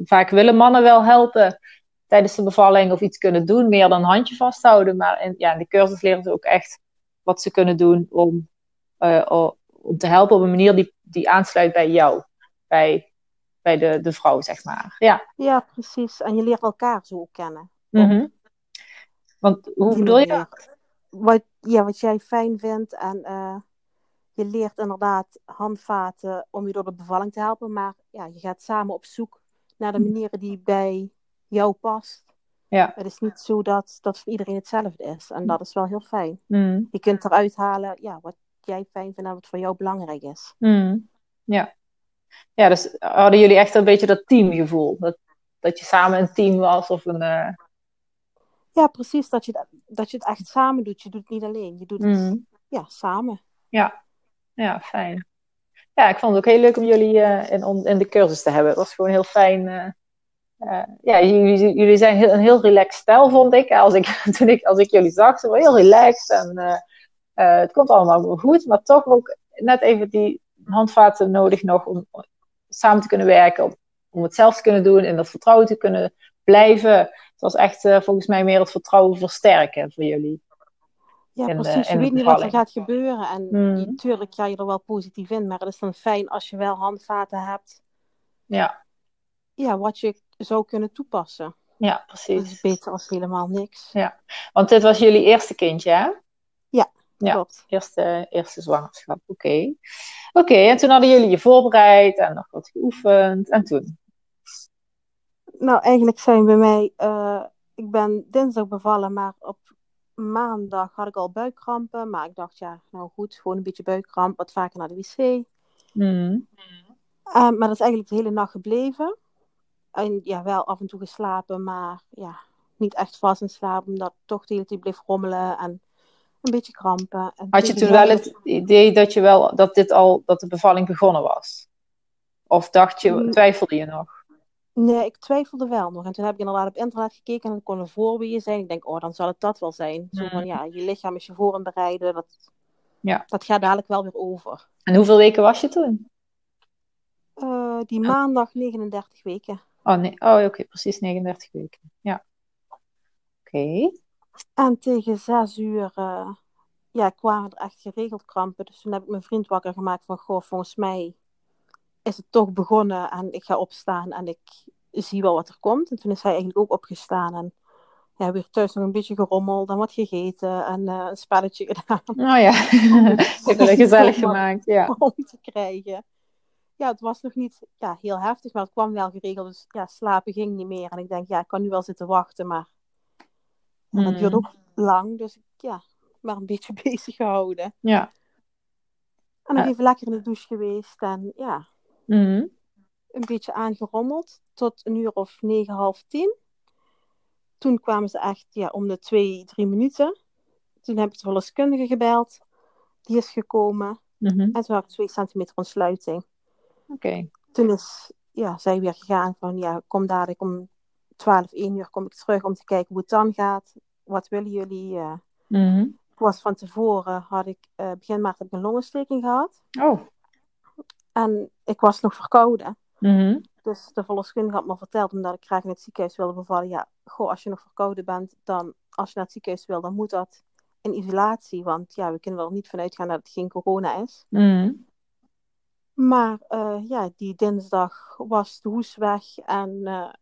vaak 0.04 0.30
willen 0.30 0.56
mannen 0.56 0.82
wel 0.82 1.04
helpen 1.04 1.58
tijdens 2.06 2.34
de 2.34 2.42
bevalling 2.42 2.92
of 2.92 3.00
iets 3.00 3.18
kunnen 3.18 3.46
doen, 3.46 3.68
meer 3.68 3.88
dan 3.88 3.98
een 3.98 4.08
handje 4.08 4.36
vasthouden. 4.36 4.96
Maar 4.96 5.22
in, 5.22 5.34
ja, 5.38 5.52
in 5.52 5.58
de 5.58 5.66
cursus 5.66 6.02
leren 6.02 6.22
ze 6.22 6.32
ook 6.32 6.44
echt 6.44 6.78
wat 7.22 7.42
ze 7.42 7.50
kunnen 7.50 7.76
doen 7.76 8.06
om, 8.10 8.48
uh, 8.98 9.26
om 9.82 9.98
te 9.98 10.06
helpen 10.06 10.36
op 10.36 10.42
een 10.42 10.50
manier 10.50 10.74
die, 10.74 10.94
die 11.00 11.30
aansluit 11.30 11.72
bij 11.72 11.90
jou. 11.90 12.22
Bij 12.66 13.10
bij 13.62 13.78
de, 13.78 14.00
de 14.00 14.12
vrouw, 14.12 14.40
zeg 14.40 14.64
maar. 14.64 14.96
Ja. 14.98 15.32
ja, 15.36 15.60
precies. 15.60 16.20
En 16.20 16.36
je 16.36 16.42
leert 16.42 16.62
elkaar 16.62 17.00
zo 17.04 17.28
kennen. 17.32 17.70
Mm 17.88 18.32
Want 19.38 19.70
hoe 19.74 19.98
bedoel 19.98 20.18
je 20.18 20.26
dat? 20.26 20.76
Wat, 21.08 21.42
ja, 21.60 21.84
wat 21.84 22.00
jij 22.00 22.18
fijn 22.18 22.58
vindt 22.58 22.94
en 22.94 23.18
uh, 23.22 23.56
je 24.40 24.50
leert 24.50 24.78
inderdaad 24.78 25.40
handvaten 25.44 26.46
om 26.50 26.66
je 26.66 26.72
door 26.72 26.84
de 26.84 26.92
bevalling 26.92 27.32
te 27.32 27.40
helpen, 27.40 27.72
maar 27.72 27.94
ja, 28.10 28.26
je 28.26 28.38
gaat 28.38 28.62
samen 28.62 28.94
op 28.94 29.04
zoek 29.04 29.40
naar 29.76 29.92
de 29.92 29.98
mhm. 29.98 30.08
manieren 30.08 30.38
die 30.38 30.58
bij 30.58 31.10
jou 31.48 31.72
past. 31.72 32.24
Ja. 32.68 32.92
Het 32.94 33.06
is 33.06 33.18
niet 33.18 33.38
zo 33.38 33.62
dat 33.62 33.98
dat 34.00 34.18
voor 34.18 34.32
iedereen 34.32 34.54
hetzelfde 34.54 35.04
is. 35.04 35.30
En 35.30 35.46
dat 35.46 35.60
is 35.60 35.72
wel 35.72 35.86
heel 35.86 36.00
fijn. 36.00 36.40
Mm. 36.46 36.88
Je 36.90 36.98
kunt 36.98 37.24
eruit 37.24 37.56
halen 37.56 37.98
ja, 38.00 38.18
wat 38.22 38.36
jij 38.60 38.86
fijn 38.90 39.12
vindt 39.14 39.28
en 39.28 39.34
wat 39.34 39.46
voor 39.46 39.58
jou 39.58 39.76
belangrijk 39.76 40.22
is. 40.22 40.54
Mm. 40.58 41.08
Ja 41.44 41.74
ja, 42.54 42.68
dus 42.68 42.96
hadden 42.98 43.40
jullie 43.40 43.56
echt 43.56 43.74
een 43.74 43.84
beetje 43.84 44.06
dat 44.06 44.26
teamgevoel? 44.26 44.96
Dat, 44.98 45.18
dat 45.58 45.78
je 45.78 45.84
samen 45.84 46.18
een 46.18 46.32
team 46.32 46.56
was 46.56 46.88
of 46.88 47.06
een... 47.06 47.22
Uh... 47.22 47.48
Ja, 48.72 48.86
precies. 48.86 49.28
Dat 49.28 49.44
je, 49.44 49.66
dat 49.86 50.10
je 50.10 50.16
het 50.16 50.26
echt 50.26 50.46
samen 50.46 50.84
doet. 50.84 51.02
Je 51.02 51.10
doet 51.10 51.20
het 51.20 51.30
niet 51.30 51.42
alleen. 51.42 51.78
Je 51.78 51.86
doet 51.86 52.02
het 52.02 52.18
mm. 52.18 52.46
ja, 52.68 52.84
samen. 52.88 53.40
Ja. 53.68 54.04
Ja, 54.54 54.80
fijn. 54.80 55.26
Ja, 55.94 56.08
ik 56.08 56.18
vond 56.18 56.34
het 56.34 56.46
ook 56.46 56.52
heel 56.52 56.60
leuk 56.60 56.76
om 56.76 56.84
jullie 56.84 57.14
uh, 57.14 57.50
in, 57.50 57.84
in 57.84 57.98
de 57.98 58.08
cursus 58.08 58.42
te 58.42 58.50
hebben. 58.50 58.68
Het 58.68 58.78
was 58.78 58.94
gewoon 58.94 59.10
heel 59.10 59.24
fijn. 59.24 59.66
Uh, 60.58 60.82
ja, 61.00 61.22
jullie, 61.22 61.74
jullie 61.74 61.96
zijn 61.96 62.16
heel, 62.16 62.32
een 62.32 62.40
heel 62.40 62.60
relaxed 62.60 63.00
stijl, 63.00 63.30
vond 63.30 63.54
ik. 63.54 63.70
Als 63.70 63.94
ik, 63.94 64.06
toen 64.36 64.48
ik, 64.48 64.64
als 64.64 64.78
ik 64.78 64.90
jullie 64.90 65.10
zag, 65.10 65.38
ze 65.38 65.48
waren 65.48 65.62
heel 65.62 65.76
relaxed. 65.76 66.38
En 66.38 66.80
het 67.34 67.72
komt 67.72 67.90
allemaal 67.90 68.36
goed, 68.36 68.66
maar 68.66 68.82
toch 68.82 69.06
ook 69.06 69.36
net 69.54 69.80
even 69.80 70.10
die 70.10 70.40
handvaten 70.64 71.30
nodig 71.30 71.62
nog 71.62 71.86
om 71.86 72.06
samen 72.68 73.02
te 73.02 73.08
kunnen 73.08 73.26
werken, 73.26 73.64
om, 73.64 73.76
om 74.10 74.22
het 74.22 74.34
zelf 74.34 74.56
te 74.56 74.62
kunnen 74.62 74.82
doen 74.82 75.02
en 75.02 75.16
dat 75.16 75.30
vertrouwen 75.30 75.66
te 75.66 75.76
kunnen 75.76 76.14
blijven. 76.44 76.98
Het 76.98 77.40
was 77.40 77.54
echt 77.54 77.80
volgens 77.80 78.26
mij 78.26 78.44
meer 78.44 78.60
het 78.60 78.70
vertrouwen 78.70 79.18
versterken 79.18 79.92
voor 79.92 80.04
jullie. 80.04 80.42
Ja, 81.40 81.48
in 81.48 81.56
precies. 81.56 81.86
De, 81.86 81.92
je 81.92 81.98
weet 81.98 82.12
niet 82.12 82.24
wat 82.24 82.42
er 82.42 82.50
gaat 82.50 82.70
gebeuren. 82.70 83.28
En 83.28 83.48
mm. 83.50 83.74
natuurlijk 83.74 84.34
ga 84.34 84.46
je 84.46 84.56
er 84.56 84.66
wel 84.66 84.80
positief 84.80 85.30
in, 85.30 85.46
maar 85.46 85.58
het 85.58 85.68
is 85.68 85.78
dan 85.78 85.94
fijn 85.94 86.28
als 86.28 86.50
je 86.50 86.56
wel 86.56 86.74
handvaten 86.74 87.38
hebt. 87.38 87.82
Ja. 88.46 88.84
Ja, 89.54 89.78
wat 89.78 89.98
je 89.98 90.20
zou 90.36 90.64
kunnen 90.64 90.92
toepassen. 90.92 91.56
Ja, 91.76 92.04
precies. 92.06 92.42
Dat 92.42 92.52
is 92.52 92.60
beter 92.60 92.92
als 92.92 93.08
helemaal 93.08 93.46
niks. 93.46 93.90
Ja, 93.92 94.20
want 94.52 94.68
dit 94.68 94.82
was 94.82 94.98
jullie 94.98 95.24
eerste 95.24 95.54
kindje, 95.54 95.90
hè? 95.90 96.10
Ja, 96.68 96.90
ja, 97.16 97.32
klopt. 97.32 97.64
Eerste, 97.66 98.26
eerste 98.30 98.62
zwangerschap, 98.62 99.20
oké. 99.26 99.74
Oké, 100.32 100.54
en 100.54 100.76
toen 100.76 100.90
hadden 100.90 101.10
jullie 101.10 101.28
je 101.28 101.38
voorbereid 101.38 102.18
en 102.18 102.34
nog 102.34 102.46
wat 102.50 102.68
geoefend. 102.68 103.50
En 103.50 103.64
toen? 103.64 103.98
Nou, 105.58 105.82
eigenlijk 105.82 106.18
zijn 106.18 106.44
bij 106.44 106.56
mij... 106.56 106.92
Uh, 106.98 107.44
ik 107.74 107.90
ben 107.90 108.24
dinsdag 108.28 108.68
bevallen, 108.68 109.12
maar 109.12 109.34
op 109.38 109.58
maandag 110.20 110.94
had 110.94 111.06
ik 111.06 111.16
al 111.16 111.30
buikkrampen. 111.30 112.10
Maar 112.10 112.26
ik 112.26 112.34
dacht, 112.34 112.58
ja, 112.58 112.80
nou 112.90 113.10
goed, 113.14 113.34
gewoon 113.34 113.56
een 113.56 113.62
beetje 113.62 113.82
buikkramp. 113.82 114.36
Wat 114.36 114.52
vaker 114.52 114.78
naar 114.78 114.88
de 114.88 114.94
wc. 114.94 115.44
Mm. 115.92 116.48
Uh, 117.24 117.32
maar 117.34 117.58
dat 117.58 117.70
is 117.70 117.80
eigenlijk 117.80 118.08
de 118.08 118.14
hele 118.14 118.30
nacht 118.30 118.50
gebleven. 118.50 119.16
En 119.92 120.20
ja, 120.22 120.42
wel 120.42 120.66
af 120.66 120.80
en 120.80 120.86
toe 120.86 120.98
geslapen, 120.98 121.64
maar 121.64 122.02
ja, 122.08 122.36
niet 122.76 122.94
echt 122.94 123.18
vast 123.18 123.40
in 123.40 123.48
slaap. 123.48 123.86
Omdat 123.86 124.14
toch 124.24 124.46
de 124.46 124.54
hele 124.54 124.66
tijd 124.66 124.80
bleef 124.80 125.02
rommelen 125.06 125.58
en 125.58 125.80
een 126.40 126.50
beetje 126.50 126.72
krampen. 126.72 127.32
En 127.36 127.46
Had 127.50 127.66
je 127.66 127.74
toen 127.74 127.90
wel 127.90 128.08
het 128.08 128.34
idee 128.42 128.92
dat, 128.92 129.12
je 129.12 129.20
wel, 129.20 129.54
dat, 129.54 129.74
dit 129.74 129.92
al, 129.92 130.22
dat 130.26 130.40
de 130.40 130.46
bevalling 130.46 130.86
begonnen 130.86 131.22
was? 131.22 131.68
Of 132.46 132.70
dacht 132.70 133.00
je, 133.00 133.10
mm. 133.10 133.30
twijfelde 133.30 133.76
je 133.76 133.86
nog? 133.86 134.19
Nee, 134.72 135.04
ik 135.04 135.16
twijfelde 135.16 135.68
wel 135.68 135.90
nog. 135.90 136.04
En 136.04 136.12
toen 136.12 136.24
heb 136.24 136.34
ik 136.34 136.40
inderdaad 136.40 136.68
op 136.68 136.76
internet 136.76 137.12
gekeken 137.12 137.48
en 137.48 137.54
het 137.54 137.64
kon 137.64 137.78
een 137.78 137.88
voorweeën 137.88 138.40
zijn. 138.40 138.60
Ik 138.60 138.68
denk, 138.68 138.88
oh, 138.88 139.00
dan 139.00 139.12
zal 139.12 139.26
het 139.26 139.40
dat 139.40 139.58
wel 139.58 139.72
zijn. 139.72 140.08
Zo 140.10 140.28
van, 140.28 140.40
mm. 140.40 140.46
ja, 140.46 140.64
je 140.64 140.84
lichaam 140.84 141.16
is 141.16 141.26
je 141.26 141.34
voor 141.34 141.54
en 141.54 141.62
bereiden. 141.62 142.14
Dat, 142.14 142.50
ja. 143.00 143.24
dat 143.26 143.44
gaat 143.44 143.60
dadelijk 143.60 143.88
wel 143.88 144.02
weer 144.02 144.14
over. 144.14 144.68
En 144.82 144.94
hoeveel 144.94 145.16
weken 145.16 145.42
was 145.42 145.60
je 145.60 145.68
toen? 145.68 146.10
Uh, 147.36 147.80
die 147.86 148.00
maandag 148.00 148.54
39 148.54 149.22
weken. 149.22 149.60
Oh, 149.82 149.96
nee. 149.96 150.20
oh 150.20 150.44
oké, 150.44 150.64
precies 150.64 151.00
39 151.00 151.52
weken. 151.52 151.80
Ja. 152.00 152.24
Oké. 153.40 153.90
En 154.54 154.78
tegen 154.78 155.18
zes 155.18 155.58
uur 155.58 155.92
uh, 155.96 156.30
ja, 156.90 157.10
kwamen 157.10 157.50
er 157.50 157.56
echt 157.56 157.80
geregeld 157.80 158.24
krampen. 158.24 158.64
Dus 158.64 158.80
toen 158.80 158.92
heb 158.92 159.02
ik 159.02 159.08
mijn 159.08 159.22
vriend 159.22 159.46
wakker 159.46 159.72
gemaakt 159.72 160.04
van, 160.04 160.18
goh, 160.18 160.42
volgens 160.42 160.76
mij 160.76 161.14
is 162.02 162.16
het 162.16 162.26
toch 162.30 162.52
begonnen 162.52 163.10
en 163.10 163.32
ik 163.32 163.44
ga 163.44 163.56
opstaan 163.56 164.12
en 164.12 164.26
ik 164.26 164.38
zie 164.90 165.22
wel 165.22 165.34
wat 165.34 165.48
er 165.48 165.56
komt. 165.60 165.90
En 165.90 165.96
toen 165.96 166.10
is 166.10 166.22
hij 166.22 166.32
eigenlijk 166.32 166.60
ook 166.60 166.72
opgestaan 166.72 167.34
en 167.34 167.54
ja, 168.16 168.32
weer 168.32 168.50
thuis 168.50 168.74
nog 168.74 168.84
een 168.84 168.92
beetje 168.92 169.14
gerommeld 169.14 169.68
en 169.68 169.76
wat 169.76 169.92
gegeten 169.92 170.66
en 170.66 170.80
uh, 170.80 171.06
een 171.10 171.16
spelletje 171.16 171.66
gedaan. 171.74 172.00
Oh 172.06 172.40
ja, 172.40 172.52
het 173.56 173.68
gezellig 173.68 174.16
gemaakt, 174.16 174.64
ja. 174.64 174.96
Om 174.98 175.12
te 175.14 175.38
krijgen. 175.40 176.04
Ja, 176.76 176.88
het 176.88 177.00
was 177.00 177.20
nog 177.20 177.34
niet 177.34 177.60
ja, 177.78 177.98
heel 178.00 178.20
heftig, 178.20 178.52
maar 178.52 178.62
het 178.62 178.72
kwam 178.72 178.92
wel 178.92 179.10
geregeld. 179.10 179.46
Dus 179.46 179.64
ja, 179.68 179.86
slapen 179.86 180.32
ging 180.32 180.56
niet 180.56 180.66
meer. 180.66 180.90
En 180.90 180.98
ik 180.98 181.08
denk, 181.08 181.28
ja, 181.28 181.40
ik 181.40 181.48
kan 181.48 181.62
nu 181.62 181.68
wel 181.68 181.82
zitten 181.82 182.06
wachten, 182.06 182.46
maar 182.46 182.68
en 183.90 184.04
dat 184.04 184.18
duurt 184.18 184.32
mm. 184.32 184.36
ook 184.36 184.52
lang, 184.74 185.18
dus 185.18 185.38
ja, 185.56 185.82
maar 186.20 186.36
een 186.36 186.46
beetje 186.46 186.72
bezig 186.82 187.16
gehouden. 187.16 187.74
Ja. 187.80 188.12
En 189.44 189.54
nog 189.54 189.66
even 189.66 189.84
lekker 189.84 190.06
in 190.06 190.12
de 190.12 190.22
douche 190.22 190.46
geweest 190.46 191.02
en 191.02 191.32
ja. 191.36 191.68
Mm. 192.16 192.48
een 193.10 193.24
beetje 193.26 193.52
aangerommeld 193.52 194.40
tot 194.54 194.86
een 194.86 194.94
uur 194.96 195.10
of 195.12 195.36
negen, 195.40 195.74
half 195.74 196.02
tien. 196.08 196.36
Toen 197.58 197.80
kwamen 197.80 198.08
ze 198.08 198.18
echt 198.18 198.46
ja, 198.50 198.68
om 198.68 198.88
de 198.88 198.98
twee, 198.98 199.44
drie 199.44 199.66
minuten. 199.66 200.18
Toen 200.80 200.96
heb 200.96 201.06
ik 201.08 201.12
de 201.12 201.18
verloskundige 201.18 201.86
gebeld. 201.86 202.38
Die 203.02 203.16
is 203.16 203.30
gekomen. 203.30 204.00
Mhm. 204.16 204.40
En 204.40 204.52
toen 204.52 204.74
had 204.74 204.84
ik 204.84 204.90
twee 204.90 205.08
centimeter 205.08 205.54
ontsluiting. 205.56 206.24
Oké. 206.88 207.28
Toen 207.52 207.70
is 207.70 208.12
ja, 208.30 208.58
zij 208.58 208.80
weer 208.80 208.94
gegaan 208.94 209.34
van 209.38 209.58
ja, 209.58 209.82
kom 209.86 210.06
dadelijk 210.06 210.40
om 210.42 210.68
12, 211.16 211.52
1 211.52 211.76
uur 211.76 211.90
kom 211.90 212.04
ik 212.04 212.14
terug 212.14 212.44
om 212.44 212.54
te 212.54 212.64
kijken 212.64 212.88
hoe 212.88 212.98
het 212.98 213.08
dan 213.08 213.34
gaat. 213.34 213.74
Wat 214.02 214.28
willen 214.28 214.50
jullie? 214.50 214.96
eh 214.98 215.12
Mhm. 215.46 215.80
ik 216.10 216.18
was 216.18 216.40
van 216.40 216.54
tevoren, 216.54 217.20
had 217.28 217.46
ik 217.46 217.58
eh, 217.74 217.92
begin 217.92 218.20
maart 218.20 218.38
heb 218.38 218.46
ik 218.46 218.52
een 218.52 218.60
longontsteking 218.60 219.22
gehad. 219.22 219.62
Oh. 219.80 220.00
En 221.12 221.50
ik 221.64 221.80
was 221.80 222.00
nog 222.00 222.14
verkouden. 222.14 222.76
Mhm. 222.98 223.40
Dus 223.62 223.90
de 223.92 224.04
verloskundige 224.04 224.56
had 224.56 224.66
me 224.66 224.76
verteld, 224.76 225.12
omdat 225.12 225.34
ik 225.34 225.44
graag 225.44 225.64
in 225.64 225.70
het 225.70 225.80
ziekenhuis 225.80 226.16
wilde 226.16 226.32
bevallen. 226.32 226.68
Ja, 226.68 226.88
goh, 227.04 227.28
als 227.28 227.42
je 227.42 227.50
nog 227.50 227.60
verkouden 227.60 228.04
bent, 228.04 228.34
dan 228.44 228.74
als 228.90 229.08
je 229.08 229.14
naar 229.14 229.24
het 229.24 229.32
ziekenhuis 229.32 229.66
wil, 229.66 229.80
dan 229.80 229.94
moet 229.94 230.10
dat 230.10 230.42
in 230.80 230.94
isolatie. 230.94 231.64
Want 231.64 231.94
ja, 231.94 232.12
we 232.12 232.20
kunnen 232.20 232.44
er 232.44 232.52
niet 232.52 232.68
vanuit 232.68 232.94
gaan 232.94 233.08
dat 233.08 233.18
het 233.18 233.28
geen 233.28 233.48
corona 233.48 234.02
is. 234.02 234.24
Mhm. 234.28 234.72
Maar 235.94 236.38
eh, 236.48 236.88
ja, 236.88 237.10
die 237.16 237.34
dinsdag 237.34 238.14
was 238.16 238.60
de 238.60 238.68
hoes 238.68 238.96
weg 238.96 239.38
en 239.38 239.80
eh, 239.84 240.12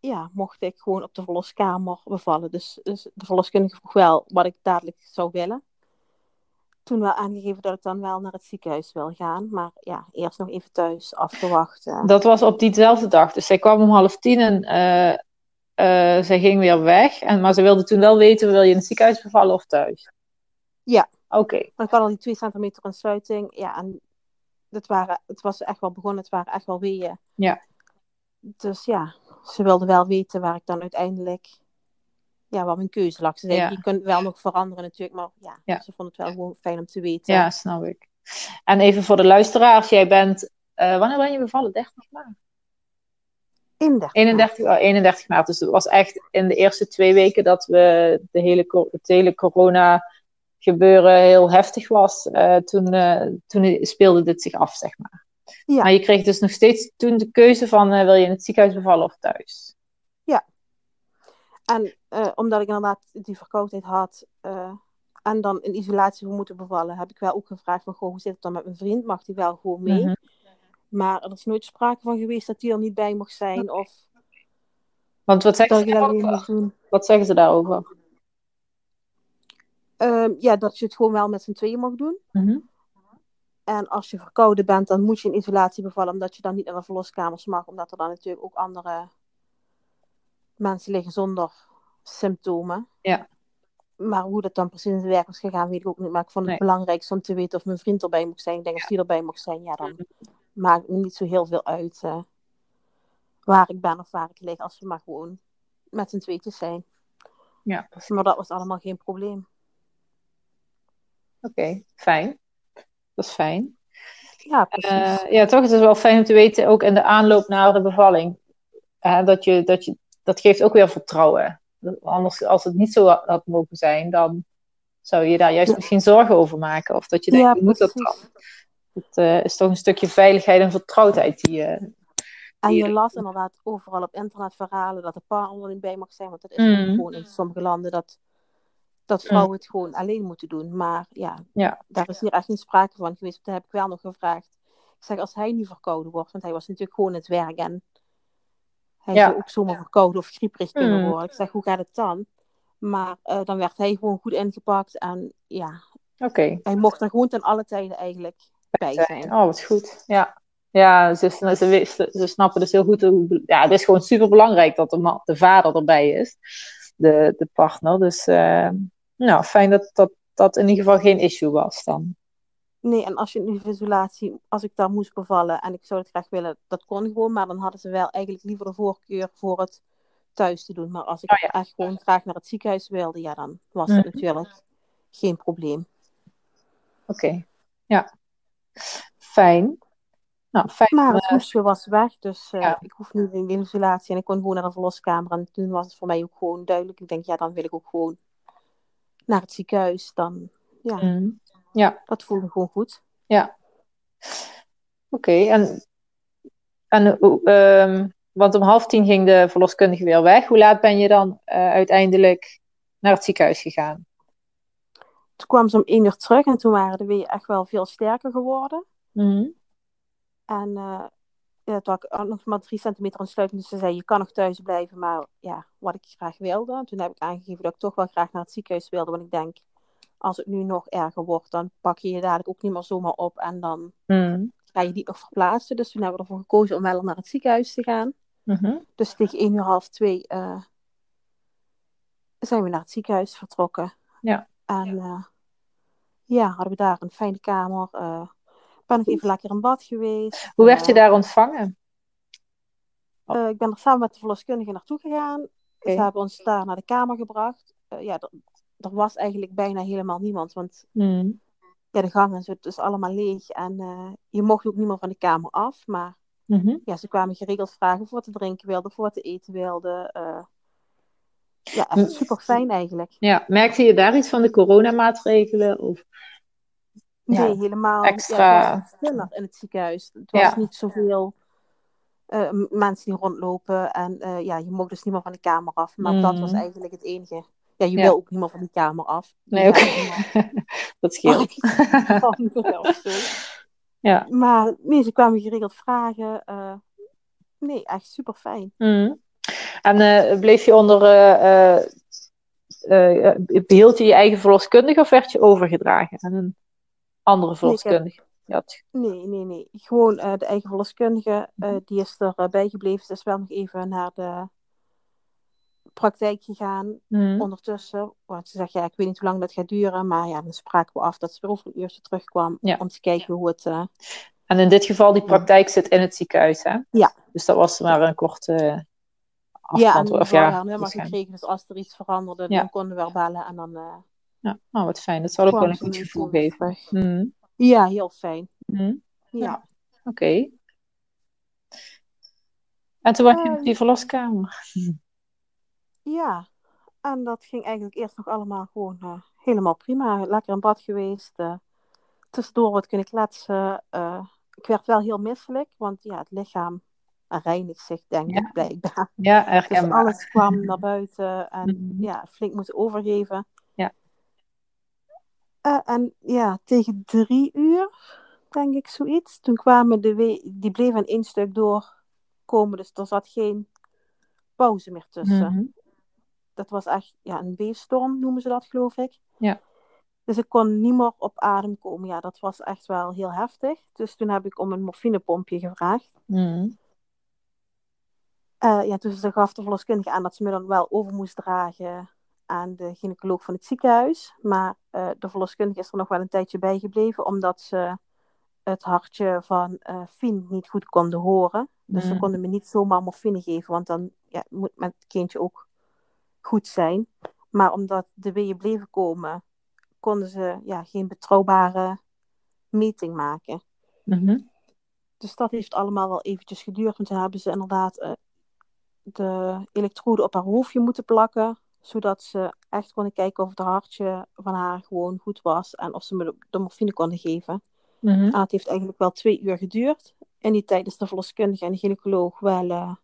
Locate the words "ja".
0.00-0.30, 9.80-10.06, 20.82-21.08, 23.58-23.76, 27.34-27.60, 28.84-29.14, 32.50-32.64, 33.52-33.70, 35.40-35.58, 35.64-35.80, 37.34-37.50, 55.66-55.82, 80.38-80.56, 93.00-93.28, 99.62-99.74, 107.62-107.86, 114.36-114.64, 115.32-115.46, 125.70-125.76, 127.46-127.52, 141.10-141.38, 141.52-141.80, 149.14-149.24, 155.46-155.82, 160.06-160.42, 160.70-161.14, 163.46-163.62, 181.38-181.48, 183.20-183.34, 187.86-188.14, 192.60-192.78, 197.24-197.36, 200.82-200.96, 201.72-202.02, 203.26-203.58, 221.70-221.80, 225.38-225.66, 244.20-244.48, 246.24-246.46, 258.02-258.18, 261.90-262.02, 266.84-266.96, 271.62-271.88, 273.18-273.44, 278.62-278.88, 284.44-284.58, 287.80-287.86, 294.00-294.26, 318.72-318.84, 320.28-320.42, 322.60-322.76, 326.90-327.14, 330.08-330.14, 330.30-330.62, 332.48-332.58, 334.40-334.58, 337.56-337.86, 339.30-339.68, 346.02-346.48, 356.02-356.18, 358.30-358.38, 359.14-359.46, 362.04-362.26, 363.74-363.92, 366.18-366.58, 377.22-377.38, 379.38-379.60, 382.08-382.20, 388.86-388.96, 404.24-404.44, 410.64-410.84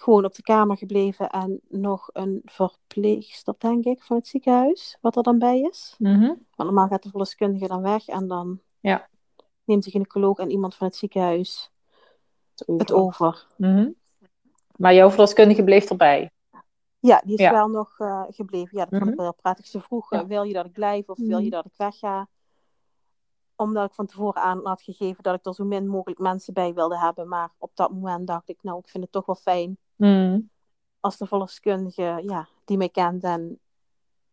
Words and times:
gewoon 0.00 0.24
op 0.24 0.34
de 0.34 0.42
kamer 0.42 0.76
gebleven. 0.76 1.28
En 1.28 1.60
nog 1.68 2.10
een 2.12 2.42
verpleegster, 2.44 3.54
denk 3.58 3.84
ik, 3.84 4.02
van 4.02 4.16
het 4.16 4.28
ziekenhuis, 4.28 4.98
wat 5.00 5.16
er 5.16 5.22
dan 5.22 5.38
bij 5.38 5.60
is. 5.60 5.94
Mm 5.98 6.14
-hmm. 6.14 6.46
Want 6.54 6.70
normaal 6.70 6.88
gaat 6.88 7.02
de 7.02 7.08
verloskundige 7.08 7.66
dan 7.66 7.82
weg 7.82 8.06
en 8.06 8.28
dan 8.28 8.60
ja. 8.80 9.08
neemt 9.64 9.84
de 9.84 9.90
gynaecoloog 9.90 10.38
en 10.38 10.50
iemand 10.50 10.74
van 10.74 10.86
het 10.86 10.96
ziekenhuis 10.96 11.70
het 12.54 12.68
over. 12.68 12.80
Het 12.80 12.92
over. 12.92 13.46
Mm 13.56 13.74
-hmm. 13.74 13.94
Maar 14.76 14.94
jouw 14.94 15.10
verloskundige 15.10 15.64
bleef 15.64 15.90
erbij? 15.90 16.30
Ja, 16.98 17.22
die 17.24 17.34
is 17.34 17.40
ja. 17.40 17.52
wel 17.52 17.68
nog 17.68 17.98
uh, 17.98 18.24
gebleven. 18.28 18.78
Ja, 18.78 18.84
dat 18.84 18.98
vond 18.98 19.12
ik 19.12 19.16
wel 19.16 19.34
prettig. 19.34 19.66
Ze 19.66 19.80
vroeg, 19.80 20.10
ja. 20.10 20.26
wil 20.26 20.42
je 20.42 20.52
dat 20.52 20.66
ik 20.66 20.72
blijf 20.72 21.08
of 21.08 21.18
wil 21.18 21.38
je 21.38 21.50
dat 21.50 21.64
ik 21.64 21.72
wegga? 21.76 22.28
omdat 23.58 23.88
ik 23.88 23.94
van 23.94 24.06
tevoren 24.06 24.42
aan 24.42 24.60
had 24.62 24.82
gegeven 24.82 25.22
dat 25.22 25.34
ik 25.34 25.46
er 25.46 25.54
zo 25.54 25.64
min 25.64 25.88
mogelijk 25.88 26.20
mensen 26.20 26.54
bij 26.54 26.74
wilde 26.74 26.98
hebben. 26.98 27.28
Maar 27.28 27.50
op 27.58 27.70
dat 27.74 27.90
moment 27.90 28.26
dacht 28.26 28.48
ik, 28.48 28.58
nou, 28.62 28.78
ik 28.78 28.88
vind 28.88 29.02
het 29.02 29.12
toch 29.12 29.26
wel 29.26 29.34
fijn 29.34 29.78
mm. 29.98 30.50
als 31.00 31.16
de 31.16 31.26
verloskundige, 31.26 32.22
ja, 32.26 32.48
die 32.64 32.76
mij 32.76 32.88
kent 32.88 33.24
en 33.24 33.58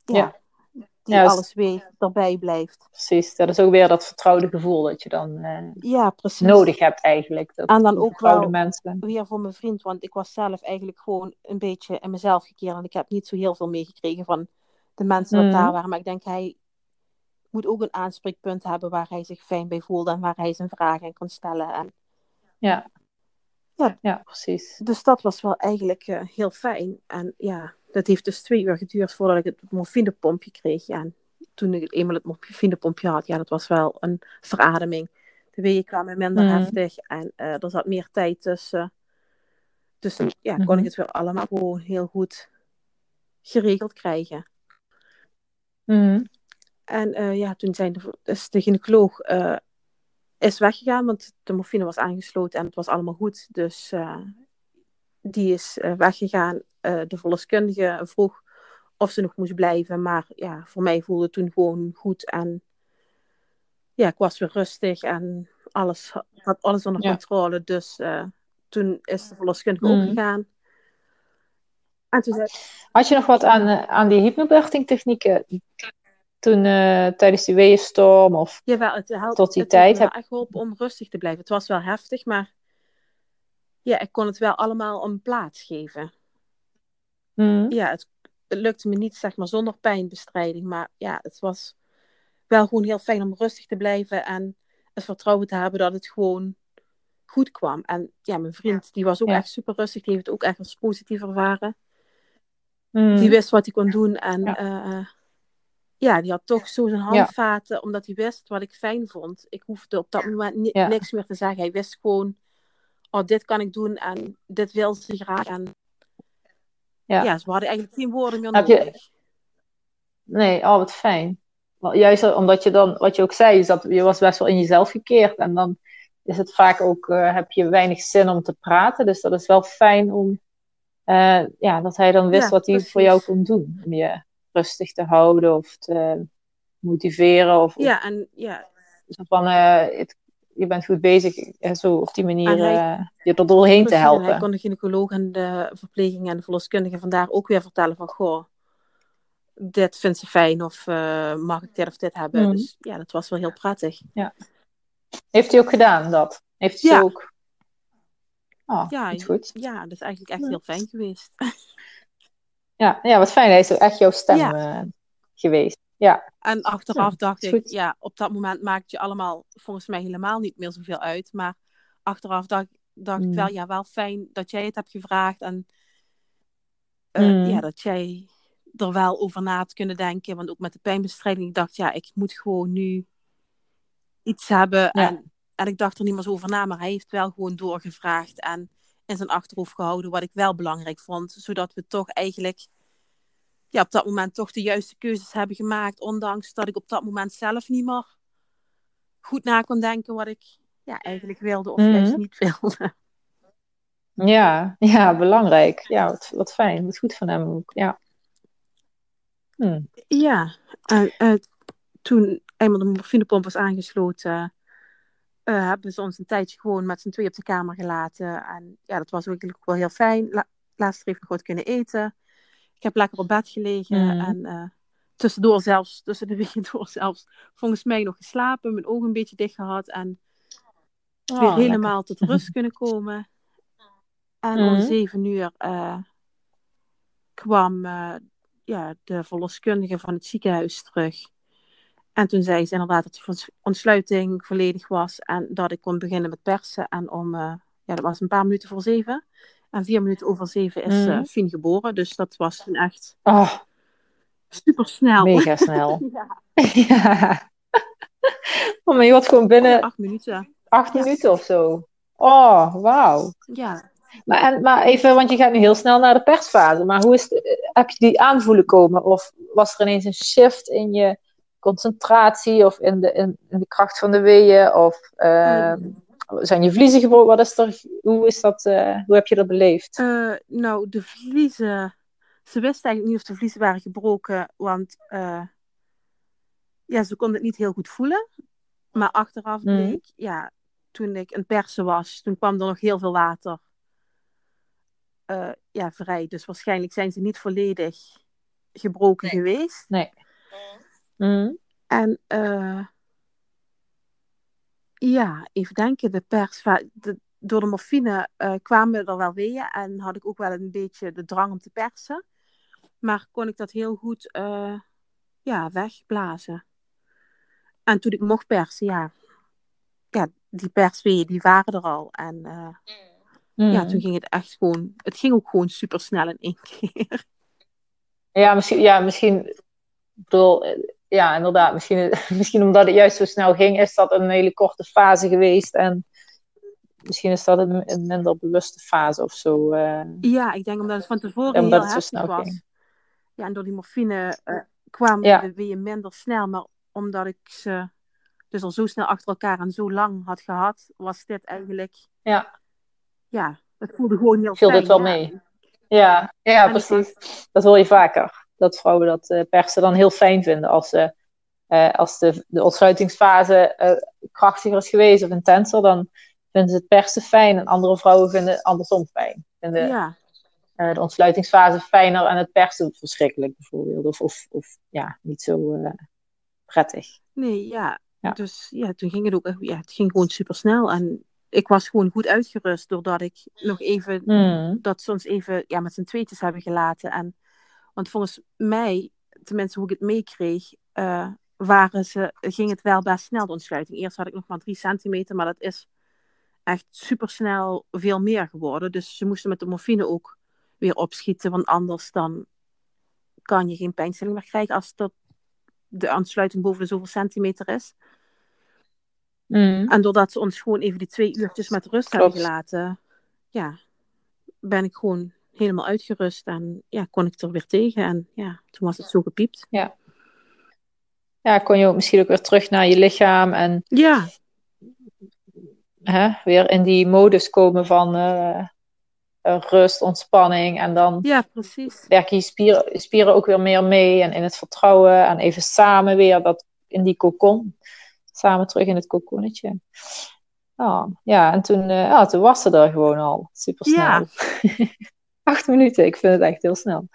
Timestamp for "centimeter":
394.75-395.35, 407.05-407.67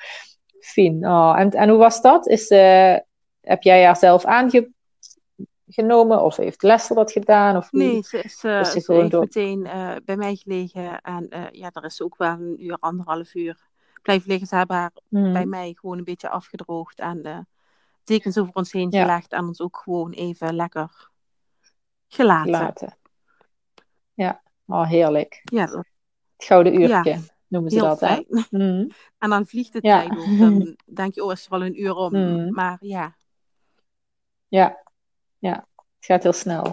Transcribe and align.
Fien. 0.60 1.06
Oh, 1.06 1.34
en, 1.38 1.50
en 1.50 1.68
hoe 1.68 1.78
was 1.78 2.00
dat? 2.02 2.28
Is, 2.28 2.48
eh, 2.48 2.96
heb 3.40 3.62
jij 3.62 3.84
haar 3.84 3.96
zelf 3.96 4.24
aangenomen? 4.24 6.22
Of 6.22 6.36
heeft 6.36 6.62
Lester 6.62 6.96
dat 6.96 7.12
gedaan? 7.12 7.56
Of? 7.56 7.72
Nee, 7.72 8.02
ze, 8.02 8.18
is, 8.22 8.44
eh, 8.44 8.60
Is 8.60 8.70
ze 8.72 8.78
ze 8.80 8.84
gewoon 8.84 9.00
heeft 9.00 9.12
door- 9.12 9.20
meteen 9.20 9.66
eh, 9.66 9.96
bij 10.04 10.16
mij 10.16 10.34
gelegen. 10.34 11.00
En 11.00 11.48
ja, 11.52 11.70
daar 11.70 11.84
is 11.84 11.96
ze 11.96 12.04
ook 12.04 12.16
wel 12.16 12.32
een 12.32 12.64
uur, 12.64 12.76
anderhalf 12.80 13.34
uur 13.34 13.68
blijven 14.02 14.28
liggen. 14.28 14.46
Ze 14.46 14.56
hebben 14.56 14.76
haar 14.76 14.92
Hmm. 15.08 15.32
bij 15.32 15.46
mij 15.46 15.76
gewoon 15.80 15.98
een 15.98 16.04
beetje 16.04 16.28
afgedroogd. 16.28 16.98
En 16.98 17.48
dekens 18.04 18.38
over 18.38 18.54
ons 18.54 18.72
heen 18.72 18.90
Ja. 18.90 19.02
gelegd. 19.02 19.32
En 19.32 19.44
ons 19.46 19.60
ook 19.60 19.80
gewoon 19.84 20.10
even 20.12 20.54
lekker 20.54 21.10
gelaten. 22.08 22.50
Laten. 22.50 22.96
Ja, 24.14 24.42
oh, 24.66 24.88
heerlijk. 24.88 25.40
Ja, 25.44 25.64
Het 25.66 25.84
gouden 26.36 26.80
uurtje 26.80 27.18
noemen 27.50 27.70
ze 27.70 27.76
heel 27.78 27.86
dat, 27.88 28.00
hè? 28.00 28.06
fijn. 28.06 28.26
Mm. 28.50 28.90
En 29.18 29.30
dan 29.30 29.46
vliegt 29.46 29.72
de 29.72 29.78
Ja. 29.82 30.00
tijd. 30.08 30.38
Dan 30.38 30.76
denk 31.00 31.14
je, 31.14 31.24
oh, 31.24 31.32
is 31.32 31.44
er 31.44 31.50
wel 31.50 31.64
een 31.64 31.80
uur 31.82 31.94
om. 31.94 32.12
Mm. 32.16 32.50
Maar 32.52 32.76
ja, 32.80 33.16
Ja. 34.48 34.82
ja, 35.38 35.66
het 35.76 36.04
gaat 36.06 36.22
heel 36.22 36.32
snel. 36.32 36.64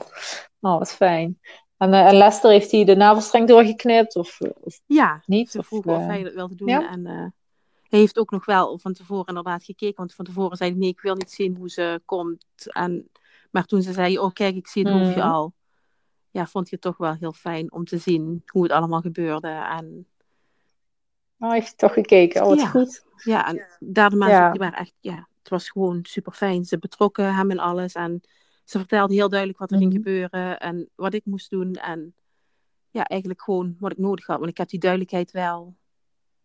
Oh, 0.59 0.77
wat 0.77 0.91
fijn. 0.91 1.39
En, 1.77 1.93
eh, 1.93 2.07
en 2.07 2.15
Lester, 2.15 2.49
heeft 2.51 2.71
hij 2.71 2.83
de 2.85 2.95
navelstreng 2.95 3.47
doorgeknipt? 3.47 4.15
Of, 4.15 4.39
of 4.61 4.79
ja 4.85 5.23
niet? 5.25 5.51
ze 5.51 5.57
Of, 5.59 5.67
vroegen 5.67 5.91
of 5.95 6.01
eh, 6.01 6.07
hij 6.07 6.23
dat 6.23 6.33
wilde 6.33 6.55
doen. 6.55 6.67
ja? 6.67 6.89
En 6.91 7.05
eh, 7.05 7.25
hij 7.89 7.99
heeft 7.99 8.17
ook 8.19 8.31
nog 8.31 8.45
wel 8.45 8.77
van 8.79 8.93
tevoren 8.93 9.25
inderdaad 9.27 9.63
gekeken. 9.63 9.95
Want 9.95 10.13
van 10.13 10.25
tevoren 10.25 10.57
zei 10.57 10.69
hij, 10.69 10.79
nee, 10.79 10.89
ik 10.89 11.01
wil 11.01 11.15
niet 11.15 11.31
zien 11.31 11.55
hoe 11.55 11.69
ze 11.69 12.01
komt. 12.05 12.45
En, 12.73 13.09
maar 13.51 13.65
toen 13.65 13.81
ze 13.81 13.93
zei, 13.93 14.19
oh 14.19 14.33
kijk, 14.33 14.55
ik 14.55 14.67
zie 14.67 14.83
het 14.83 14.93
hoofdje 14.93 15.19
Mhm. 15.21 15.29
al. 15.31 15.53
Ja, 16.31 16.45
vond 16.47 16.69
je 16.69 16.75
het 16.75 16.83
toch 16.83 16.97
wel 16.97 17.13
heel 17.13 17.33
fijn 17.33 17.71
om 17.71 17.85
te 17.85 17.97
zien 17.97 18.43
hoe 18.45 18.63
het 18.63 18.71
allemaal 18.71 19.01
gebeurde. 19.01 19.47
En 19.47 20.07
Oh, 21.39 21.51
heeft 21.51 21.67
hij 21.67 21.75
toch 21.75 21.93
gekeken? 21.93 22.41
Oh, 22.41 22.47
wat 22.47 22.59
Ja. 22.59 22.67
goed. 22.67 23.05
ja, 23.23 23.47
en 23.47 23.65
daar 23.79 24.09
de 24.09 24.15
mensen, 24.15 24.37
Ja. 24.37 24.49
die 24.51 24.59
waren 24.59 24.79
echt, 24.79 24.93
ja, 24.99 25.27
het 25.39 25.49
was 25.49 25.69
gewoon 25.69 25.99
super 26.05 26.31
fijn. 26.31 26.65
Ze 26.65 26.77
betrokken 26.79 27.35
hem 27.35 27.51
in 27.51 27.59
alles. 27.59 27.93
En 27.93 28.21
ze 28.63 28.77
vertelde 28.77 29.13
heel 29.13 29.29
duidelijk 29.29 29.59
wat 29.59 29.71
er 29.71 29.77
ging 29.77 29.93
Mhm. 29.93 29.97
gebeuren. 30.03 30.59
En 30.59 30.89
wat 30.95 31.13
ik 31.13 31.25
moest 31.25 31.49
doen. 31.49 31.73
En 31.73 32.15
ja, 32.89 33.03
eigenlijk 33.03 33.41
gewoon 33.41 33.75
wat 33.79 33.91
ik 33.91 33.97
nodig 33.97 34.25
had. 34.25 34.37
Want 34.37 34.49
ik 34.51 34.57
heb 34.57 34.69
die 34.69 34.79
duidelijkheid 34.79 35.31
wel, 35.31 35.75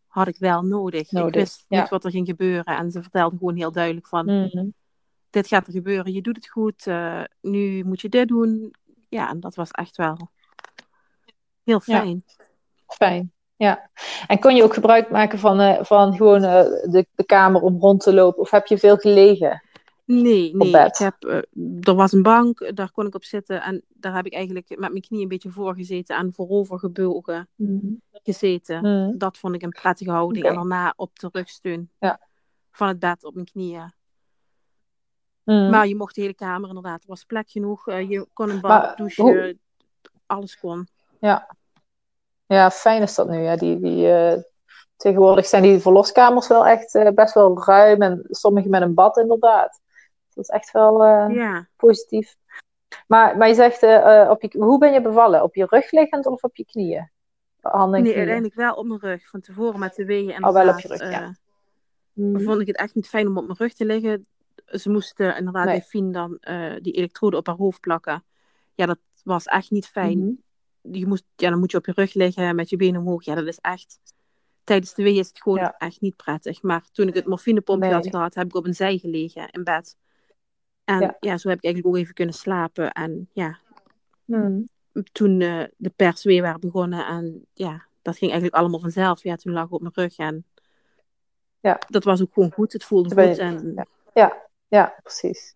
had 0.07 0.27
ik 0.29 0.37
wel 0.39 0.63
nodig. 0.63 1.11
Nodig, 1.11 1.29
Ik 1.29 1.35
wist 1.35 1.65
ja. 1.69 1.81
niet 1.81 1.91
wat 1.91 2.05
er 2.05 2.11
ging 2.11 2.27
gebeuren. 2.27 2.77
En 2.77 2.91
ze 2.91 3.03
vertelde 3.03 3.37
gewoon 3.37 3.57
heel 3.57 3.73
duidelijk 3.73 4.07
van, 4.07 4.25
Mhm. 4.27 4.67
dit 5.31 5.47
gaat 5.47 5.67
er 5.67 5.73
gebeuren. 5.73 6.13
Je 6.13 6.23
doet 6.23 6.37
het 6.37 6.49
goed. 6.49 6.87
eh, 6.87 7.23
nu 7.41 7.85
moet 7.85 8.01
je 8.01 8.09
dit 8.09 8.29
doen. 8.29 8.75
Ja, 9.09 9.29
en 9.29 9.41
dat 9.41 9.55
was 9.55 9.71
echt 9.71 9.97
wel 9.97 10.31
heel 11.65 11.81
Ja. 11.85 12.01
fijn. 12.01 12.25
Ja. 13.57 13.91
En 14.27 14.39
kon 14.41 14.55
je 14.55 14.63
ook 14.63 14.75
gebruik 14.75 15.11
maken 15.11 15.39
van, 15.39 15.61
eh, 15.61 15.85
van 15.85 16.17
gewoon 16.17 16.43
eh, 16.45 16.63
de, 16.91 17.07
de 17.15 17.25
kamer 17.25 17.61
om 17.61 17.81
rond 17.81 18.01
te 18.01 18.15
lopen? 18.15 18.41
Of 18.41 18.51
heb 18.51 18.67
je 18.67 18.79
veel 18.79 18.97
gelegen? 18.97 19.63
Nee, 20.05 20.55
nee. 20.57 20.71
bed. 20.71 20.87
Ik 21.01 21.05
heb, 21.05 21.25
eh, 21.25 21.39
er 21.81 21.95
was 21.95 22.13
een 22.13 22.23
bank, 22.23 22.77
daar 22.77 22.91
kon 22.93 23.07
ik 23.07 23.15
op 23.15 23.25
zitten. 23.25 23.63
En 23.63 23.83
daar 23.89 24.15
heb 24.15 24.27
ik 24.27 24.33
eigenlijk 24.35 24.69
met 24.69 24.91
mijn 24.91 25.01
knie 25.03 25.23
een 25.23 25.29
beetje 25.29 25.51
voor 25.51 25.75
gezeten 25.75 26.17
en 26.17 26.33
voorover 26.33 26.79
gebogen 26.79 27.49
gezeten. 28.13 28.83
Mhm. 28.83 29.19
Dat 29.19 29.39
vond 29.39 29.55
ik 29.55 29.63
een 29.63 29.71
prettige 29.71 30.11
houding. 30.11 30.45
En 30.45 30.55
daarna 30.55 30.93
op 30.97 31.19
de 31.19 31.29
rugsteun 31.33 31.91
Ja. 31.99 32.21
van 32.71 32.89
het 32.89 32.99
bed 32.99 33.25
op 33.25 33.35
mijn 33.35 33.47
knieën. 33.47 33.93
Mhm. 35.45 35.71
Maar 35.71 35.87
je 35.87 35.97
mocht 35.97 36.15
de 36.15 36.21
hele 36.21 36.35
kamer 36.35 36.69
inderdaad. 36.69 37.03
Er 37.03 37.09
was 37.09 37.25
plek 37.25 37.51
genoeg. 37.51 37.85
je 37.87 38.27
kon 38.33 38.51
een 38.51 38.61
bad 38.61 38.97
douchen. 38.97 39.25
hoe- 39.25 39.59
Alles 40.27 40.59
kon. 40.59 40.87
Ja. 41.21 41.57
Ja, 42.53 42.71
fijn 42.71 43.03
is 43.03 43.15
dat 43.15 43.29
nu. 43.29 43.39
Ja. 43.39 43.57
Die, 43.57 43.81
die, 43.81 44.13
eh, 44.13 44.39
tegenwoordig 44.97 45.47
zijn 45.47 45.63
die 45.63 45.79
verloskamers 45.81 46.49
wel 46.49 46.67
echt 46.67 46.95
eh, 46.95 47.11
best 47.11 47.35
wel 47.35 47.63
ruim. 47.65 48.03
En 48.03 48.25
sommige 48.31 48.69
met 48.69 48.83
een 48.83 48.95
bad 48.95 49.17
inderdaad. 49.17 49.81
Dat 50.35 50.45
is 50.45 50.51
echt 50.51 50.71
wel 50.71 51.05
eh, 51.05 51.35
Ja. 51.35 51.69
positief. 51.77 52.37
Maar, 53.07 53.37
maar 53.37 53.49
je 53.49 53.55
zegt, 53.55 53.83
op 54.31 54.43
je, 54.43 54.59
hoe 54.59 54.79
ben 54.79 54.93
je 54.93 55.03
bevallen? 55.03 55.43
Op 55.43 55.55
je 55.55 55.67
rug 55.69 55.91
liggend 55.91 56.27
of 56.27 56.43
op 56.43 56.57
je 56.57 56.65
knieën? 56.65 57.11
Handen 57.61 57.85
en 57.85 57.91
Nee, 57.91 58.01
knieën? 58.13 58.17
uiteindelijk 58.17 58.55
wel 58.55 58.75
op 58.75 58.87
mijn 58.87 59.01
rug. 59.01 59.29
Van 59.29 59.41
tevoren 59.41 59.79
met 59.79 59.95
de 59.95 60.05
weeën. 60.05 60.45
Oh, 60.45 60.53
wel 60.53 60.69
op 60.69 60.79
je 60.79 60.89
rug, 60.89 61.11
ja. 61.11 61.37
Mhm. 62.13 62.41
vond 62.45 62.61
ik 62.61 62.67
het 62.67 62.77
echt 62.77 62.95
niet 62.95 63.09
fijn 63.09 63.27
om 63.27 63.37
op 63.39 63.45
mijn 63.47 63.59
rug 63.59 63.75
te 63.75 63.85
liggen. 63.85 64.27
Ze 64.67 64.91
moesten 64.91 65.37
inderdaad 65.37 65.65
Nee. 65.65 65.75
bij 65.79 65.87
Fien 65.87 66.13
dan 66.13 66.39
die 66.83 66.93
elektroden 66.93 67.39
op 67.39 67.47
haar 67.47 67.57
hoofd 67.57 67.81
plakken. 67.81 68.25
Ja, 68.75 68.87
dat 68.87 68.99
was 69.25 69.45
echt 69.45 69.71
niet 69.71 69.87
fijn. 69.87 70.19
Mhm. 70.19 70.33
Je 70.83 71.07
moest, 71.07 71.25
ja, 71.37 71.51
dan 71.51 71.59
moet 71.59 71.71
je 71.71 71.77
op 71.77 71.87
je 71.87 71.93
rug 71.95 72.15
liggen 72.15 72.55
met 72.55 72.71
je 72.71 72.77
benen 72.77 73.01
omhoog. 73.01 73.25
Ja, 73.25 73.35
dat 73.35 73.47
is 73.47 73.59
echt... 73.61 73.99
Tijdens 74.65 74.95
de 74.95 75.03
wee 75.03 75.19
is 75.19 75.29
het 75.29 75.43
gewoon 75.43 75.59
Ja. 75.59 75.75
echt 75.79 76.01
niet 76.01 76.17
prettig. 76.17 76.63
Maar 76.63 76.85
toen 76.93 77.09
ik 77.09 77.15
het 77.15 77.27
morfinepompje 77.27 77.89
Nee. 77.89 77.95
had 77.99 78.09
gehad, 78.09 78.35
heb 78.35 78.47
ik 78.47 78.55
op 78.55 78.67
een 78.67 78.75
zij 78.75 78.99
gelegen 78.99 79.49
in 79.51 79.65
bed. 79.65 79.97
En 80.85 81.01
Ja. 81.01 81.17
ja. 81.21 81.37
zo 81.39 81.49
heb 81.49 81.59
ik 81.59 81.65
eigenlijk 81.65 81.95
ook 81.95 82.01
even 82.03 82.15
kunnen 82.15 82.35
slapen. 82.35 82.93
En 82.93 83.29
ja, 83.33 83.59
Mhm. 84.25 84.61
toen 85.13 85.41
eh, 85.41 85.63
de 85.77 85.91
pers 85.97 86.25
weer 86.25 86.43
waren 86.43 86.61
begonnen. 86.61 87.07
En 87.07 87.47
ja, 87.53 87.87
dat 88.03 88.17
ging 88.17 88.31
eigenlijk 88.31 88.61
allemaal 88.61 88.81
vanzelf. 88.81 89.23
Ja, 89.23 89.37
toen 89.37 89.53
lag 89.53 89.65
ik 89.65 89.73
op 89.73 89.81
mijn 89.81 89.93
rug. 89.95 90.17
En 90.17 90.45
Ja. 91.61 91.79
dat 91.89 92.05
was 92.05 92.23
ook 92.23 92.33
gewoon 92.33 92.53
goed. 92.53 92.73
Het 92.73 92.85
voelde 92.85 93.09
goed. 93.29 93.39
En 93.39 93.73
ja. 93.75 93.87
Ja, 94.15 94.43
ja, 94.69 94.95
precies. 95.03 95.55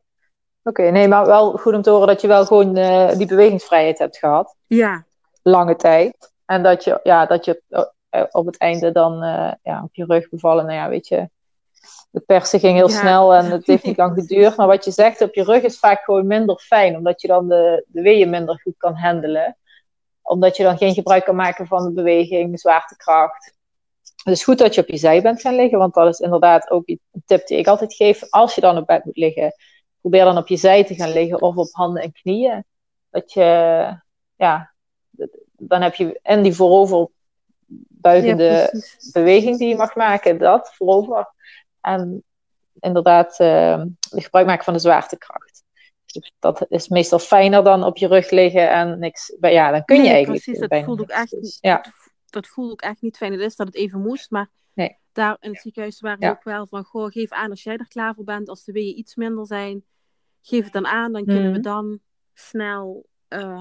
Oké, 0.62 0.82
nee, 0.90 1.08
maar 1.08 1.26
wel 1.26 1.56
goed 1.56 1.74
om 1.74 1.82
te 1.82 1.90
horen 1.90 2.06
dat 2.06 2.20
je 2.20 2.26
wel 2.26 2.44
gewoon 2.46 2.76
eh, 2.76 3.16
die 3.16 3.26
bewegingsvrijheid 3.26 3.98
hebt 3.98 4.16
gehad. 4.18 4.56
ja, 4.66 5.04
Lange 5.48 5.76
tijd. 5.76 6.32
En 6.44 6.62
dat 6.62 6.85
je, 6.85 7.00
ja, 7.02 7.26
dat 7.26 7.44
je 7.44 7.62
eh, 7.68 8.22
op 8.30 8.46
het 8.46 8.59
einde 8.59 8.92
dan 8.92 9.22
eh, 9.22 9.52
ja, 9.62 9.82
op 9.82 9.94
je 9.94 10.04
rug 10.04 10.28
bevallen. 10.28 10.64
Nou 10.66 10.76
ja, 10.76 10.88
weet 10.88 11.09
je. 11.09 11.28
De 12.11 12.20
persen 12.20 12.61
ging 12.61 12.76
heel 12.76 12.88
Ja. 12.90 12.98
snel 12.98 13.35
en 13.35 13.50
het 13.50 13.66
heeft 13.66 13.85
niet 13.85 13.96
lang 13.96 14.14
geduurd. 14.20 14.56
Maar 14.56 14.66
wat 14.66 14.85
je 14.85 14.90
zegt, 14.90 15.20
op 15.20 15.35
je 15.35 15.44
rug 15.44 15.62
is 15.62 15.78
vaak 15.78 16.04
gewoon 16.04 16.26
minder 16.26 16.59
fijn. 16.59 16.96
Omdat 16.96 17.20
je 17.20 17.28
dan 17.28 17.48
de, 17.48 17.85
de 17.88 18.02
weeën 18.02 18.30
minder 18.30 18.61
goed 18.62 18.76
kan 18.76 18.94
handelen. 18.94 19.56
Omdat 20.22 20.56
je 20.56 20.62
dan 20.62 20.76
geen 20.76 20.94
gebruik 20.94 21.24
kan 21.24 21.37
maken 21.37 21.66
van 21.66 21.85
de 21.85 21.92
beweging, 21.92 22.50
de 22.50 22.59
zwaartekracht. 22.59 23.54
Het 24.24 24.35
is 24.35 24.44
goed 24.44 24.59
dat 24.59 24.74
je 24.74 24.80
op 24.80 24.88
je 24.88 24.96
zij 24.96 25.22
bent 25.22 25.40
gaan 25.40 25.54
liggen. 25.54 25.78
Want 25.78 25.94
dat 25.94 26.09
is 26.09 26.18
inderdaad 26.20 26.70
ook 26.70 26.88
een 26.88 27.00
tip 27.26 27.46
die 27.46 27.59
ik 27.59 27.66
altijd 27.66 27.94
geef. 27.94 28.30
Als 28.30 28.54
je 28.54 28.61
dan 28.61 28.76
op 28.76 28.87
bed 28.87 29.04
moet 29.04 29.16
liggen, 29.16 29.54
probeer 30.00 30.24
dan 30.24 30.37
op 30.38 30.48
je 30.48 30.56
zij 30.56 30.85
te 30.85 30.94
gaan 30.94 31.12
liggen. 31.12 31.42
Of 31.42 31.56
op 31.56 31.68
handen 31.72 32.02
en 32.02 32.12
knieën. 32.12 32.64
Dat 33.11 33.32
je, 33.32 33.42
ja, 34.37 34.74
dan 35.59 35.83
heb 35.83 35.94
je 35.94 36.18
en 36.22 36.42
die 36.42 36.55
voorover 36.55 37.09
buigende 37.88 38.44
ja, 38.72 38.81
beweging 39.12 39.59
die 39.59 39.68
je 39.68 39.76
mag 39.76 39.94
maken, 39.94 40.38
dat 40.38 40.74
voorover. 40.74 41.33
En 41.81 42.24
inderdaad, 42.81 43.37
de 43.37 43.88
gebruik 44.11 44.46
maken 44.46 44.64
van 44.64 44.72
de 44.72 44.79
zwaartekracht. 44.79 45.64
Dus 46.07 46.33
Dat 46.38 46.66
is 46.68 46.88
meestal 46.88 47.18
fijner 47.18 47.64
dan 47.64 47.85
op 47.85 47.96
je 47.96 48.07
rug 48.07 48.31
liggen 48.31 48.70
en 48.70 48.98
niks. 48.98 49.37
Ja, 49.40 49.70
dan 49.70 49.85
kun 49.85 49.96
je 49.96 50.02
Nee, 50.02 50.11
eigenlijk 50.12 50.42
precies. 50.42 50.61
Dat 50.61 50.68
bijna 50.68 50.85
voelde 50.85 51.02
ook 51.02 51.09
echt, 51.09 51.31
Dus, 51.31 51.59
ja, 51.61 51.76
dat, 51.76 51.92
dat 52.31 52.46
voelde 52.46 52.72
ook 52.72 52.83
echt 52.83 53.02
niet 53.02 53.16
fijn. 53.16 53.33
Het 53.33 53.40
is 53.40 53.57
dat 53.57 53.66
het 53.66 53.76
even 53.76 54.00
moest, 54.00 54.31
maar 54.31 54.50
Nee. 54.72 54.96
daar 55.12 55.37
in 55.40 55.50
het 55.50 55.61
ziekenhuis 55.61 56.00
waren 56.00 56.20
Ja. 56.20 56.31
ook 56.31 56.42
wel 56.44 56.66
van, 56.66 56.85
goh, 56.85 57.11
geef 57.11 57.31
aan 57.31 57.50
als 57.50 57.62
jij 57.62 57.76
er 57.76 57.88
klaar 57.88 58.14
voor 58.14 58.24
bent, 58.24 58.48
als 58.48 58.64
de 58.64 58.72
weeën 58.72 58.98
iets 58.98 59.14
minder 59.14 59.46
zijn, 59.46 59.85
geef 60.42 60.64
het 60.64 60.72
dan 60.72 60.87
aan, 60.87 61.12
dan 61.12 61.24
kunnen 61.24 61.44
we 61.44 61.59
Mhm. 61.59 61.61
dan 61.62 62.00
snel, 62.35 63.07
eh, 63.29 63.61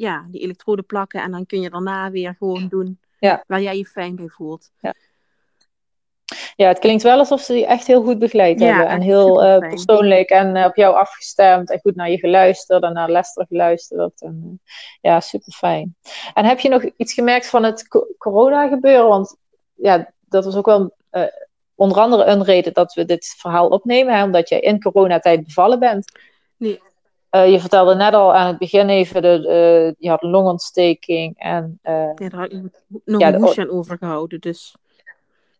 ja, 0.00 0.26
die 0.30 0.40
elektroden 0.40 0.86
plakken 0.86 1.22
en 1.22 1.30
dan 1.30 1.46
kun 1.46 1.60
je 1.60 1.70
daarna 1.70 2.10
weer 2.10 2.34
gewoon 2.38 2.68
doen 2.68 2.98
Ja. 3.18 3.44
waar 3.46 3.60
jij 3.62 3.76
je 3.76 3.86
fijn 3.86 4.16
bij 4.16 4.28
voelt. 4.28 4.70
Ja, 6.56 6.68
het 6.68 6.78
klinkt 6.78 7.02
wel 7.02 7.18
alsof 7.18 7.40
ze 7.40 7.52
die 7.52 7.66
echt 7.66 7.86
heel 7.86 8.02
goed 8.02 8.18
begeleid 8.18 8.60
Ja, 8.60 8.66
hebben. 8.66 8.86
En 8.86 9.00
heel 9.00 9.42
eh, 9.42 9.58
persoonlijk 9.58 10.28
en 10.28 10.56
eh, 10.56 10.64
op 10.64 10.76
jou 10.76 10.94
afgestemd. 10.96 11.70
En 11.70 11.80
goed 11.80 11.94
naar 11.94 12.10
je 12.10 12.18
geluisterd 12.18 12.82
en 12.82 12.92
naar 12.92 13.10
Lester 13.10 13.46
geluisterd. 13.48 14.22
En, 14.22 14.42
eh, 14.64 14.72
ja, 15.00 15.20
super 15.20 15.52
fijn. 15.52 15.96
En 16.34 16.44
heb 16.44 16.58
je 16.60 16.68
nog 16.68 16.84
iets 16.96 17.12
gemerkt 17.12 17.46
van 17.48 17.62
het 17.64 17.88
co- 17.88 18.06
corona 18.18 18.68
gebeuren? 18.68 19.08
Want 19.08 19.36
ja, 19.74 20.12
dat 20.20 20.44
was 20.44 20.56
ook 20.56 20.66
wel 20.66 20.94
onder 21.74 21.98
andere 21.98 22.24
een 22.24 22.44
reden 22.44 22.72
dat 22.72 22.94
we 22.94 23.04
dit 23.04 23.34
verhaal 23.38 23.68
opnemen. 23.68 24.14
Hè, 24.14 24.24
omdat 24.24 24.48
jij 24.48 24.60
in 24.60 24.82
coronatijd 24.82 25.44
bevallen 25.44 25.78
bent. 25.78 26.12
Nee. 26.56 26.80
Eh, 27.30 27.50
je 27.50 27.60
vertelde 27.60 27.94
net 27.94 28.14
al 28.14 28.34
aan 28.34 28.46
het 28.46 28.58
begin 28.58 28.88
even, 28.88 29.22
de, 29.22 29.48
eh, 29.48 29.94
je 29.98 30.08
had 30.08 30.22
longontsteking. 30.22 31.38
En 31.38 31.78
eh, 31.82 32.10
Ja, 32.14 32.28
daar 32.28 32.40
had 32.40 32.52
ik 32.52 32.62
nog 33.04 33.20
Ja, 33.20 33.28
een 33.28 33.40
hoesje 33.40 33.60
aan 33.60 33.70
overgehouden. 33.70 34.40
Dus 34.40 34.74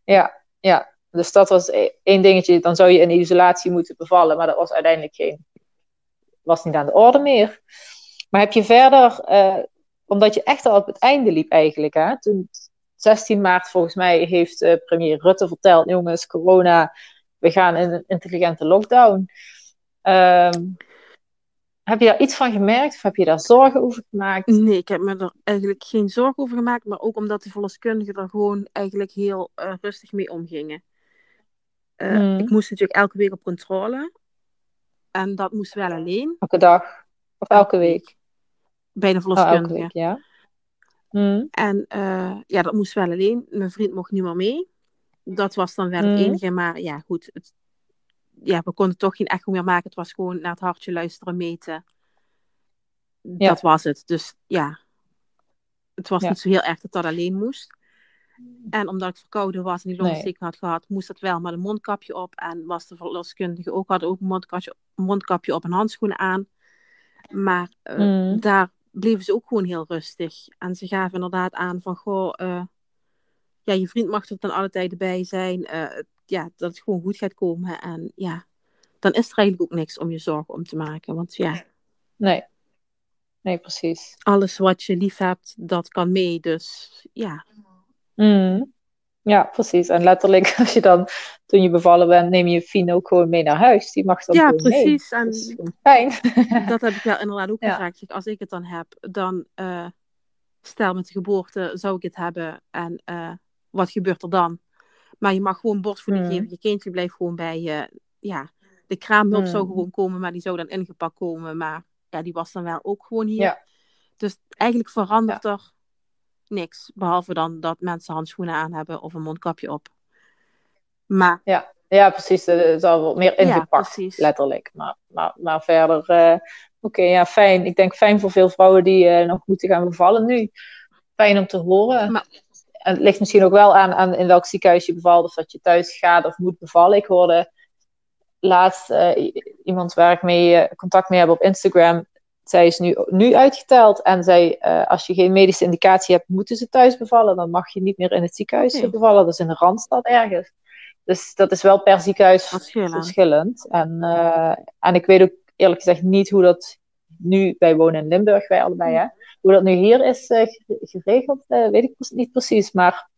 Ja, 0.05 0.43
ja. 0.61 0.89
Dus 1.11 1.33
dat 1.33 1.49
was 1.49 1.69
e- 1.69 1.91
één 2.03 2.23
dingetje. 2.23 2.61
Dan 2.61 2.77
zou 2.77 2.91
je 2.91 2.99
in 2.99 3.11
isolatie 3.11 3.71
moeten 3.71 3.95
bevallen, 3.99 4.37
maar 4.37 4.47
dat 4.47 4.57
was 4.57 4.73
uiteindelijk 4.73 5.15
geen, 5.15 5.45
was 6.43 6.65
niet 6.65 6.75
aan 6.75 6.87
de 6.87 6.93
orde 6.93 7.19
meer. 7.19 7.61
Maar 8.31 8.41
heb 8.41 8.53
je 8.53 8.65
verder, 8.65 9.21
omdat 10.07 10.35
je 10.35 10.43
echt 10.43 10.67
al 10.67 10.77
op 10.77 10.87
het 10.87 10.99
einde 10.99 11.33
liep 11.33 11.51
eigenlijk, 11.51 11.95
hè? 11.95 12.21
Toen 12.21 12.49
16 12.95 13.41
maart 13.41 13.69
volgens 13.69 13.95
mij 13.95 14.19
heeft 14.19 14.79
premier 14.85 15.21
Rutte 15.23 15.49
verteld, 15.49 15.89
jongens, 15.89 16.27
corona, 16.27 16.93
we 17.39 17.51
gaan 17.51 17.77
in 17.77 17.93
een 17.93 18.05
intelligente 18.07 18.65
lockdown. 18.65 19.29
Ehm, 20.03 20.63
heb 21.91 22.01
je 22.01 22.07
daar 22.07 22.21
iets 22.21 22.35
van 22.37 22.53
gemerkt 22.53 22.95
of 22.95 23.03
heb 23.03 23.17
je 23.17 23.25
daar 23.25 23.41
zorgen 23.41 23.83
over 23.83 24.03
gemaakt? 24.11 24.47
nee, 24.47 24.77
ik 24.79 24.89
heb 24.89 25.01
me 25.01 25.17
er 25.17 25.33
eigenlijk 25.45 25.85
geen 25.85 26.09
zorgen 26.09 26.43
over 26.43 26.57
gemaakt. 26.57 26.85
Maar 26.85 27.01
ook 27.01 27.17
omdat 27.17 27.43
de 27.43 27.51
verloskundigen 27.51 28.15
er 28.15 28.29
gewoon 28.29 28.69
eigenlijk 28.73 29.11
heel 29.11 29.51
eh, 29.55 29.75
rustig 29.81 30.13
mee 30.13 30.31
omgingen. 30.31 30.83
Mm. 31.97 32.39
Ik 32.39 32.51
moest 32.51 32.71
natuurlijk 32.71 32.99
elke 32.99 33.19
week 33.19 33.33
op 33.33 33.43
controle. 33.43 34.13
En 35.11 35.35
dat 35.35 35.53
moest 35.53 35.75
wel 35.75 35.91
alleen. 35.91 36.37
Elke 36.39 36.59
dag 36.59 37.05
of 37.39 37.49
elke 37.49 37.77
week? 37.77 38.17
Bij 38.93 39.13
de 39.13 39.17
Oh, 39.19 39.23
verloskundige. 39.25 39.75
week, 39.81 39.93
ja. 39.93 40.21
Mm. 41.11 41.49
En 41.51 41.85
eh, 41.89 42.37
ja, 42.47 42.63
dat 42.63 42.73
moest 42.73 42.93
wel 42.93 43.05
alleen. 43.11 43.47
Mijn 43.49 43.71
vriend 43.71 43.95
mocht 43.95 44.11
niet 44.11 44.23
meer 44.23 44.37
mee. 44.37 44.69
Dat 45.25 45.55
was 45.55 45.75
dan 45.75 45.89
wel 45.89 46.03
het 46.03 46.19
Mhm. 46.19 46.23
enige. 46.29 46.51
Maar 46.51 46.81
ja, 46.81 46.99
goed. 46.99 47.31
Het, 47.33 47.53
ja, 48.43 48.61
we 48.65 48.73
konden 48.73 48.97
toch 48.97 49.17
geen 49.17 49.27
echo 49.27 49.53
meer 49.53 49.65
maken. 49.65 49.85
Het 49.85 49.95
was 49.95 50.13
gewoon 50.13 50.41
naar 50.41 50.51
het 50.51 50.61
hartje 50.61 50.93
luisteren, 50.93 51.37
meten. 51.37 51.85
Ja. 53.21 53.49
Dat 53.49 53.61
was 53.61 53.85
het. 53.85 54.03
Dus 54.07 54.35
ja, 54.47 54.79
het 55.95 56.09
was 56.09 56.23
Ja. 56.23 56.29
niet 56.29 56.39
zo 56.39 56.49
heel 56.49 56.61
erg 56.63 56.81
dat 56.81 56.93
dat 56.93 57.05
alleen 57.05 57.35
moest. 57.35 57.79
En 58.71 58.89
omdat 58.89 59.09
ik 59.09 59.17
verkouden 59.17 59.63
was 59.63 59.75
en 59.85 59.89
die 59.89 59.91
Nee. 59.91 59.99
longontsteking 60.01 60.43
had 60.45 60.57
gehad, 60.57 60.85
moest 60.89 61.09
dat 61.09 61.21
wel 61.21 61.41
met 61.41 61.53
een 61.53 61.61
mondkapje 61.61 62.15
op. 62.15 62.35
En 62.35 62.65
was 62.67 62.87
de 62.87 62.97
verloskundige 62.97 63.73
ook, 63.73 63.89
hadden 63.89 64.09
ook 64.09 64.21
een 64.21 64.27
mondkapje, 64.27 64.75
mondkapje 64.95 65.55
op 65.55 65.65
en 65.65 65.73
handschoenen 65.73 66.19
aan. 66.19 66.47
Maar 67.31 67.73
eh, 67.83 67.97
Mm. 67.99 68.41
daar 68.41 68.71
bleven 68.91 69.25
ze 69.25 69.35
ook 69.35 69.47
gewoon 69.47 69.65
heel 69.65 69.85
rustig. 69.89 70.35
En 70.59 70.75
ze 70.75 70.87
gaven 70.87 71.15
inderdaad 71.15 71.55
aan 71.55 71.81
van, 71.81 71.97
goh, 71.97 72.33
eh, 72.37 72.63
ja, 73.63 73.73
je 73.73 73.89
vriend 73.89 74.09
mag 74.09 74.29
er 74.29 74.39
ten 74.39 74.51
alle 74.51 74.71
tijde 74.71 74.97
bij 74.97 75.25
zijn. 75.25 75.65
eh, 75.65 76.03
ja, 76.31 76.51
dat 76.57 76.71
het 76.71 76.81
gewoon 76.83 77.01
goed 77.03 77.17
gaat 77.17 77.35
komen. 77.35 77.81
En 77.81 78.13
ja, 78.15 78.45
dan 78.99 79.13
is 79.13 79.31
er 79.31 79.37
eigenlijk 79.39 79.73
ook 79.73 79.79
niks 79.79 79.99
om 79.99 80.11
je 80.11 80.19
zorgen 80.19 80.55
om 80.55 80.65
te 80.65 80.77
maken. 80.77 81.15
Want 81.15 81.37
ja, 81.37 81.63
Nee. 82.17 82.43
Nee, 83.41 83.59
precies. 83.59 84.15
alles 84.23 84.59
wat 84.59 84.83
je 84.83 84.97
lief 84.97 85.17
hebt, 85.17 85.55
dat 85.57 85.89
kan 85.89 86.13
mee. 86.13 86.41
Dus 86.41 86.91
ja, 87.13 87.47
Mm. 88.15 88.73
Ja, 89.23 89.43
precies. 89.45 89.89
En 89.89 90.03
letterlijk, 90.03 90.55
als 90.59 90.73
je 90.73 90.81
dan, 90.81 91.09
toen 91.47 91.63
je 91.63 91.71
bevallen 91.71 92.09
bent, 92.09 92.31
neem 92.31 92.47
je 92.47 92.63
Fien 92.63 92.93
ook 92.93 93.09
gewoon 93.09 93.29
mee 93.29 93.43
naar 93.43 93.57
huis. 93.57 93.93
Die 93.93 94.05
mag 94.05 94.25
dan 94.25 94.37
ja 94.37 94.47
mee. 94.51 94.57
precies. 94.57 95.11
En 95.11 95.25
Dat 95.31 95.45
gewoon 95.57 95.75
fijn. 95.83 96.09
dat 96.73 96.81
heb 96.81 96.93
ik 96.93 97.03
wel 97.03 97.21
inderdaad 97.21 97.51
ook 97.51 97.63
Ja. 97.63 97.71
gevraagd. 97.71 97.99
Zeg, 97.99 98.09
Als 98.09 98.25
ik 98.25 98.39
het 98.39 98.49
dan 98.51 98.65
heb, 98.65 98.87
dan 99.01 99.47
eh, 99.55 99.87
stel 100.63 100.95
met 100.95 101.07
de 101.07 101.13
geboorte 101.13 101.71
zou 101.75 101.97
ik 101.97 102.03
het 102.03 102.17
hebben. 102.17 102.63
En 102.71 103.03
eh, 103.05 103.33
wat 103.71 103.91
gebeurt 103.91 104.23
er 104.23 104.31
dan? 104.31 104.59
Maar 105.21 105.35
je 105.35 105.41
mag 105.41 105.59
gewoon 105.61 105.81
borstvoeding 105.81 106.27
Mm. 106.27 106.33
geven. 106.33 106.51
Je 106.51 106.59
kindje 106.59 106.91
blijft 106.91 107.15
gewoon 107.15 107.35
bij 107.37 107.61
je. 107.61 107.91
Ja, 108.19 108.51
de 108.87 108.97
kraamhulp 108.97 109.47
zou 109.47 109.65
Mm. 109.65 109.71
gewoon 109.71 109.91
komen, 109.91 110.21
maar 110.21 110.33
die 110.33 110.41
zou 110.41 110.57
dan 110.57 110.69
ingepakt 110.69 111.15
komen. 111.15 111.57
Maar 111.57 111.85
ja, 112.09 112.23
die 112.23 112.33
was 112.33 112.53
dan 112.53 112.63
wel 112.65 112.79
ook 112.83 113.05
gewoon 113.07 113.27
hier. 113.27 113.41
Ja. 113.41 113.63
Dus 114.17 114.37
eigenlijk 114.49 114.91
verandert 114.91 115.45
er 115.45 115.71
niks. 116.47 116.91
Behalve 116.95 117.35
dan 117.35 117.61
dat 117.61 117.77
mensen 117.81 118.15
handschoenen 118.15 118.55
aan 118.55 118.73
hebben 118.75 119.01
of 119.03 119.15
een 119.15 119.23
mondkapje 119.23 119.73
op. 119.73 119.89
Maar 121.07 121.41
Ja. 121.45 121.73
ja, 121.89 122.11
precies. 122.11 122.47
Er 122.47 122.65
is 122.75 122.83
al 122.83 123.03
wat 123.03 123.17
meer 123.17 123.39
ingepakt, 123.39 123.97
letterlijk. 124.17 124.71
Maar, 124.75 124.97
maar, 125.07 125.35
maar 125.37 125.63
verder, 125.63 126.05
eh, 126.09 126.39
oké, 126.81 127.03
ja, 127.03 127.27
fijn. 127.27 127.67
Ik 127.67 127.77
denk 127.77 127.95
fijn 127.95 128.21
voor 128.21 128.31
veel 128.31 128.49
vrouwen 128.49 128.85
die 128.85 129.07
eh, 129.09 129.27
nog 129.27 129.41
moeten 129.47 129.69
gaan 129.69 129.85
bevallen 129.89 130.27
nu. 130.27 130.51
Fijn 131.17 131.39
om 131.39 131.47
te 131.47 131.57
horen. 131.57 132.13
Maar- 132.13 132.27
En 132.81 132.95
het 132.95 133.03
ligt 133.03 133.19
misschien 133.19 133.45
ook 133.45 133.53
wel 133.53 133.77
aan, 133.77 133.93
aan 133.93 134.15
in 134.15 134.27
welk 134.27 134.47
ziekenhuis 134.47 134.87
je 134.87 134.95
bevalt, 134.95 135.25
of 135.25 135.35
dat 135.35 135.53
je 135.53 135.61
thuis 135.61 135.99
gaat 135.99 136.25
of 136.25 136.39
moet 136.39 136.59
bevallen. 136.59 136.97
Ik 136.97 137.07
hoorde 137.07 137.51
laatst 138.41 138.91
eh, 138.91 139.33
iemand 139.65 139.95
waar 139.95 140.13
ik 140.13 140.23
mee 140.23 140.57
eh, 140.57 140.77
contact 140.77 141.09
mee 141.09 141.19
heb 141.19 141.29
op 141.29 141.43
Instagram. 141.43 142.07
Zij 142.45 142.67
is 142.67 142.79
nu, 142.79 142.97
nu 143.07 143.35
uitgeteld 143.35 144.03
en 144.03 144.23
zij, 144.23 144.59
eh, 144.59 144.87
als 144.87 145.07
je 145.07 145.15
geen 145.15 145.33
medische 145.33 145.65
indicatie 145.65 146.15
hebt, 146.15 146.29
moeten 146.29 146.57
ze 146.57 146.69
thuis 146.69 146.97
bevallen. 146.97 147.37
Dan 147.37 147.51
mag 147.51 147.73
je 147.73 147.83
niet 147.83 147.99
meer 147.99 148.13
in 148.13 148.23
het 148.23 148.35
ziekenhuis 148.35 148.91
bevallen. 148.91 149.25
Dat 149.25 149.33
is 149.33 149.39
in 149.39 149.47
de 149.47 149.57
Randstad 149.59 150.05
ergens. 150.05 150.53
Dus 151.05 151.35
dat 151.35 151.53
is 151.53 151.63
wel 151.63 151.83
per 151.83 152.01
ziekenhuis 152.01 152.49
Verschillend. 152.49 152.93
verschillend. 152.93 153.69
En, 153.71 154.03
en 154.79 154.95
ik 154.95 155.07
weet 155.07 155.23
ook 155.23 155.33
eerlijk 155.57 155.83
gezegd 155.83 156.03
niet 156.03 156.31
hoe 156.31 156.43
dat 156.43 156.79
nu, 157.23 157.57
wij 157.59 157.77
wonen 157.77 158.01
in 158.03 158.09
Limburg, 158.09 158.49
wij 158.49 158.63
allebei, 158.63 158.95
hè? 158.97 159.07
Hoe 159.41 159.53
dat 159.53 159.63
nu 159.63 159.73
hier 159.73 160.05
is 160.07 160.27
eh, 160.27 160.47
gere- 160.47 160.79
geregeld, 160.81 161.45
eh, 161.49 161.69
weet 161.69 161.85
ik 161.85 161.95
niet 162.11 162.33
precies. 162.33 162.73
Maar 162.73 163.09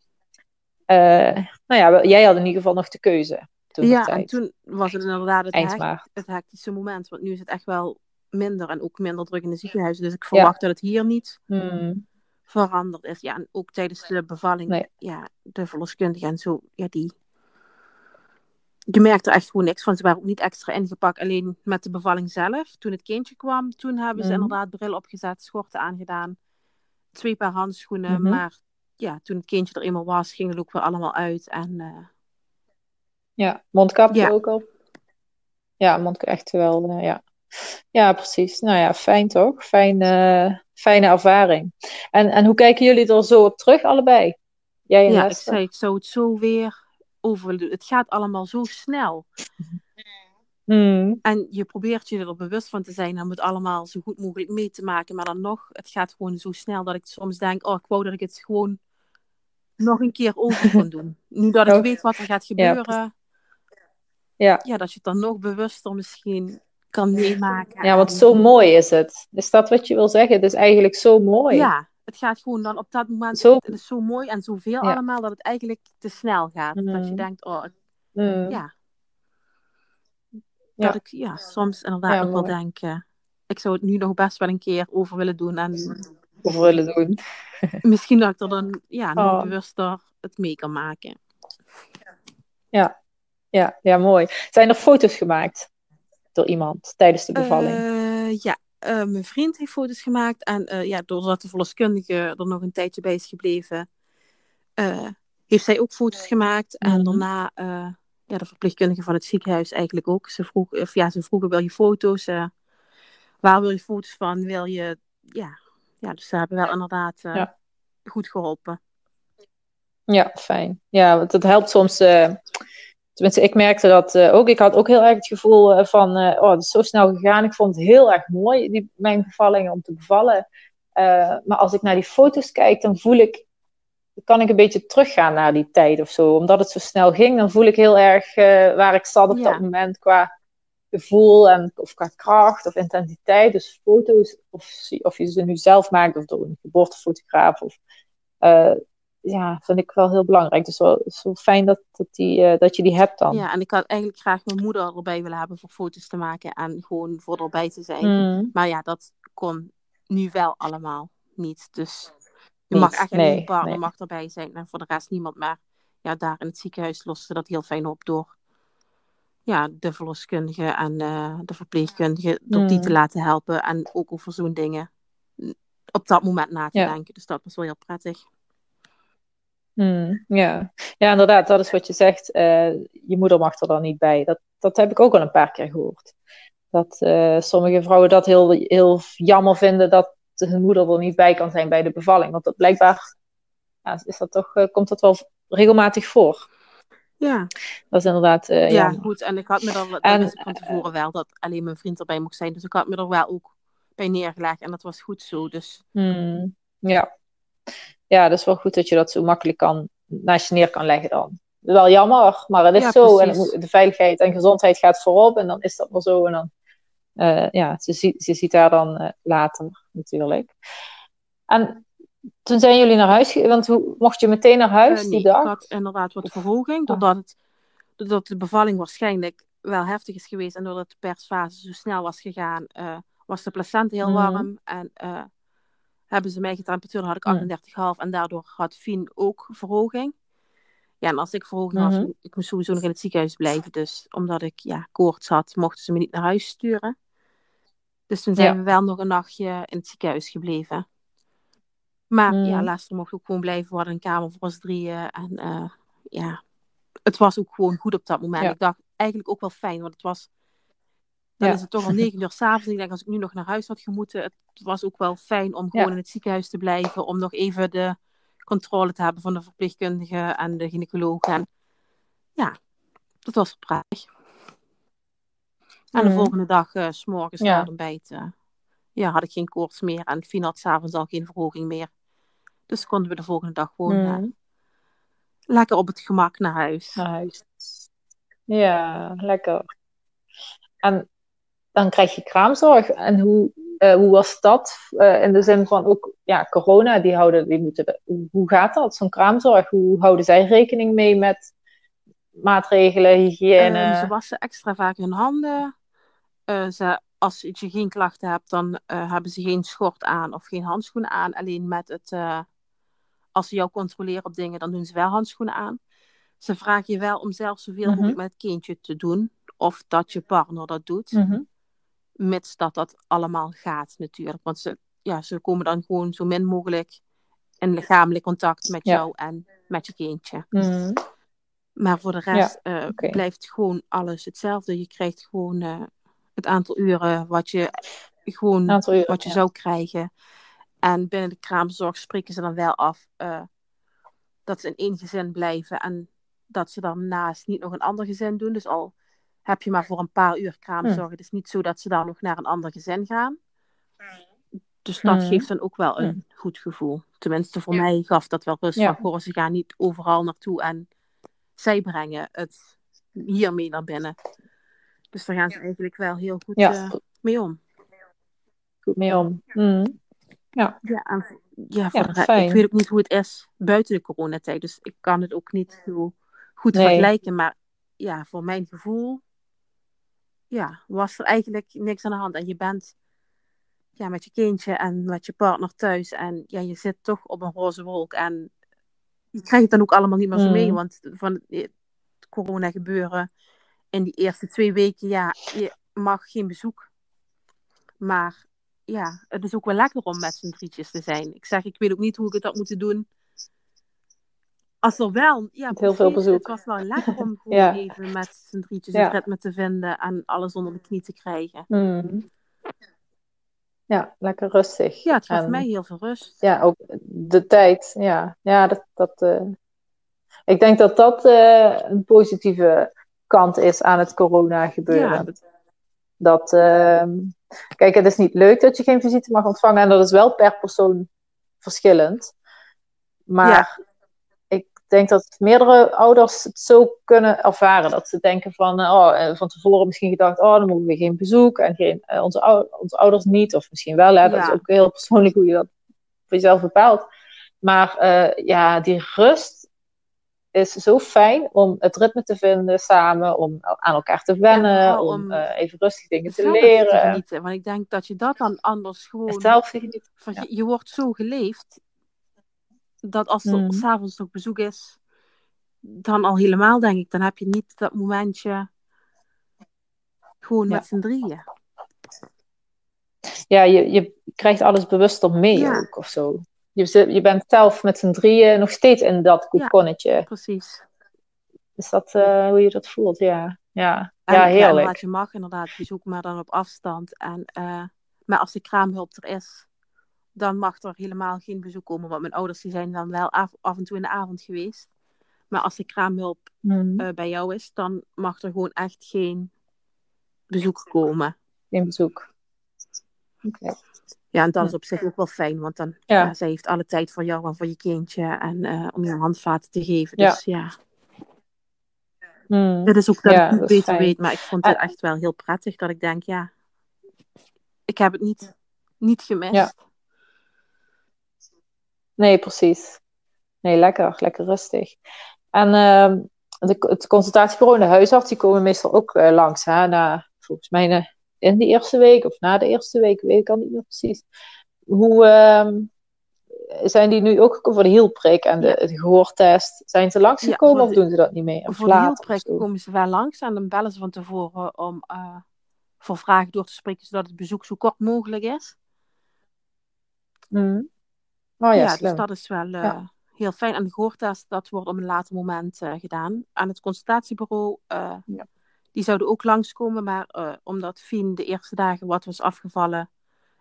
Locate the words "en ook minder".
8.68-9.24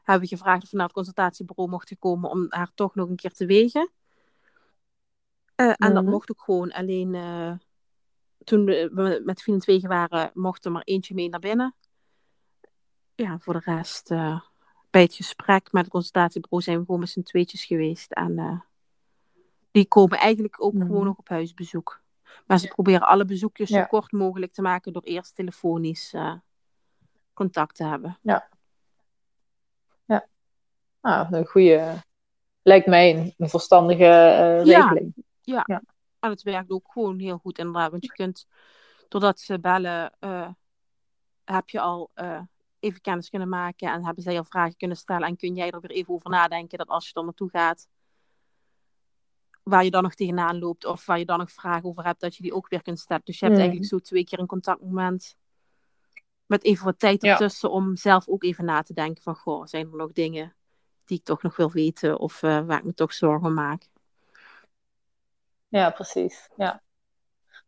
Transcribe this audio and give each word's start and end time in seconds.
hebben 0.03 0.29
we 0.29 0.35
gevraagd 0.35 0.63
of 0.63 0.69
we 0.69 0.75
naar 0.77 0.85
het 0.85 0.95
consultatiebureau 0.95 1.69
mochten 1.69 1.99
komen 1.99 2.29
om 2.29 2.45
haar 2.49 2.71
toch 2.75 2.95
nog 2.95 3.09
een 3.09 3.15
keer 3.15 3.33
te 3.33 3.45
wegen. 3.45 3.91
En 5.55 5.93
dat 5.93 6.03
Mhm. 6.03 6.11
mocht 6.11 6.31
ook 6.31 6.41
gewoon. 6.41 6.71
Alleen 6.71 7.11
toen 8.43 8.65
we 8.65 9.21
met 9.25 9.41
Fien 9.41 9.53
het 9.53 9.65
wegen 9.65 9.89
waren, 9.89 10.31
mocht 10.33 10.65
er 10.65 10.71
maar 10.71 10.81
eentje 10.83 11.13
mee 11.13 11.29
naar 11.29 11.39
binnen. 11.39 11.75
Ja, 13.15 13.39
voor 13.39 13.53
de 13.53 13.61
rest... 13.65 14.11
bij 14.91 15.01
het 15.01 15.13
gesprek 15.15 15.71
met 15.71 15.81
het 15.81 15.91
consultatiebureau 15.91 16.63
zijn 16.63 16.77
we 16.79 16.85
gewoon 16.85 16.99
met 16.99 17.09
z'n 17.09 17.21
tweetjes 17.21 17.65
geweest. 17.65 18.11
En 18.11 18.39
eh, 18.39 18.59
die 19.71 19.87
komen 19.87 20.17
eigenlijk 20.17 20.63
ook 20.63 20.73
Mhm. 20.73 20.85
gewoon 20.85 21.05
nog 21.05 21.17
op 21.17 21.27
huisbezoek. 21.29 22.01
Maar 22.45 22.57
ze 22.59 22.67
proberen 22.67 23.07
alle 23.07 23.25
bezoekjes 23.25 23.69
Ja. 23.69 23.81
zo 23.81 23.85
kort 23.87 24.11
mogelijk 24.11 24.53
te 24.53 24.61
maken 24.61 24.93
door 24.93 25.01
eerst 25.01 25.35
telefonisch 25.35 26.13
eh, 26.13 26.33
contact 27.33 27.75
te 27.75 27.83
hebben. 27.83 28.19
Nou, 31.01 31.35
een 31.35 31.45
goede, 31.45 31.93
lijkt 32.61 32.87
mij 32.87 33.15
een, 33.17 33.33
een 33.37 33.49
verstandige 33.49 34.03
eh, 34.05 34.65
Ja. 34.65 34.79
regeling. 34.79 35.13
En 36.19 36.29
het 36.29 36.41
werkt 36.43 36.69
ook 36.71 36.91
gewoon 36.91 37.19
heel 37.19 37.37
goed 37.37 37.57
inderdaad. 37.57 37.91
Want 37.91 38.05
je 38.05 38.11
kunt, 38.11 38.47
doordat 39.07 39.39
ze 39.39 39.59
bellen, 39.59 40.13
heb 41.43 41.69
je 41.69 41.79
al 41.79 42.11
even 42.81 43.01
kennis 43.01 43.29
kunnen 43.29 43.49
maken. 43.49 43.91
En 43.91 44.05
hebben 44.05 44.23
zij 44.23 44.37
al 44.37 44.43
vragen 44.43 44.75
kunnen 44.77 44.97
stellen. 44.97 45.27
En 45.27 45.35
kun 45.35 45.55
jij 45.55 45.71
er 45.71 45.79
weer 45.81 45.91
even 45.91 46.13
over 46.13 46.29
nadenken 46.29 46.77
dat 46.77 46.87
als 46.87 47.07
je 47.09 47.13
er 47.13 47.23
naartoe 47.23 47.49
gaat, 47.49 47.87
waar 49.63 49.83
je 49.83 49.91
dan 49.91 50.03
nog 50.03 50.13
tegenaan 50.13 50.59
loopt. 50.59 50.85
Of 50.85 51.05
waar 51.05 51.19
je 51.19 51.25
dan 51.25 51.37
nog 51.39 51.51
vragen 51.51 51.89
over 51.89 52.03
hebt, 52.03 52.19
dat 52.21 52.35
je 52.35 52.43
die 52.43 52.53
ook 52.53 52.69
weer 52.69 52.81
kunt 52.81 52.99
stellen. 52.99 53.21
Dus 53.25 53.39
je 53.39 53.45
hebt 53.45 53.57
Mm. 53.57 53.61
eigenlijk 53.63 53.91
zo 53.91 53.99
twee 53.99 54.23
keer 54.23 54.39
een 54.39 54.47
contactmoment. 54.47 55.35
Met 56.45 56.63
even 56.63 56.85
wat 56.85 56.99
tijd 56.99 57.21
Ja. 57.21 57.31
ertussen 57.31 57.71
om 57.71 57.95
zelf 57.95 58.27
ook 58.27 58.43
even 58.43 58.65
na 58.65 58.81
te 58.81 58.93
denken 58.93 59.23
van, 59.23 59.35
goh, 59.35 59.65
zijn 59.65 59.91
er 59.91 59.97
nog 59.97 60.11
dingen 60.11 60.55
die 61.05 61.17
ik 61.17 61.23
toch 61.23 61.41
nog 61.41 61.55
wil 61.55 61.71
weten 61.71 62.19
of 62.19 62.43
eh, 62.43 62.61
waar 62.65 62.77
ik 62.77 62.83
me 62.83 62.93
toch 62.93 63.13
zorgen 63.13 63.47
om 63.47 63.53
maak. 63.53 63.87
Ja, 65.67 65.89
precies. 65.89 66.49
Ja. 66.55 66.83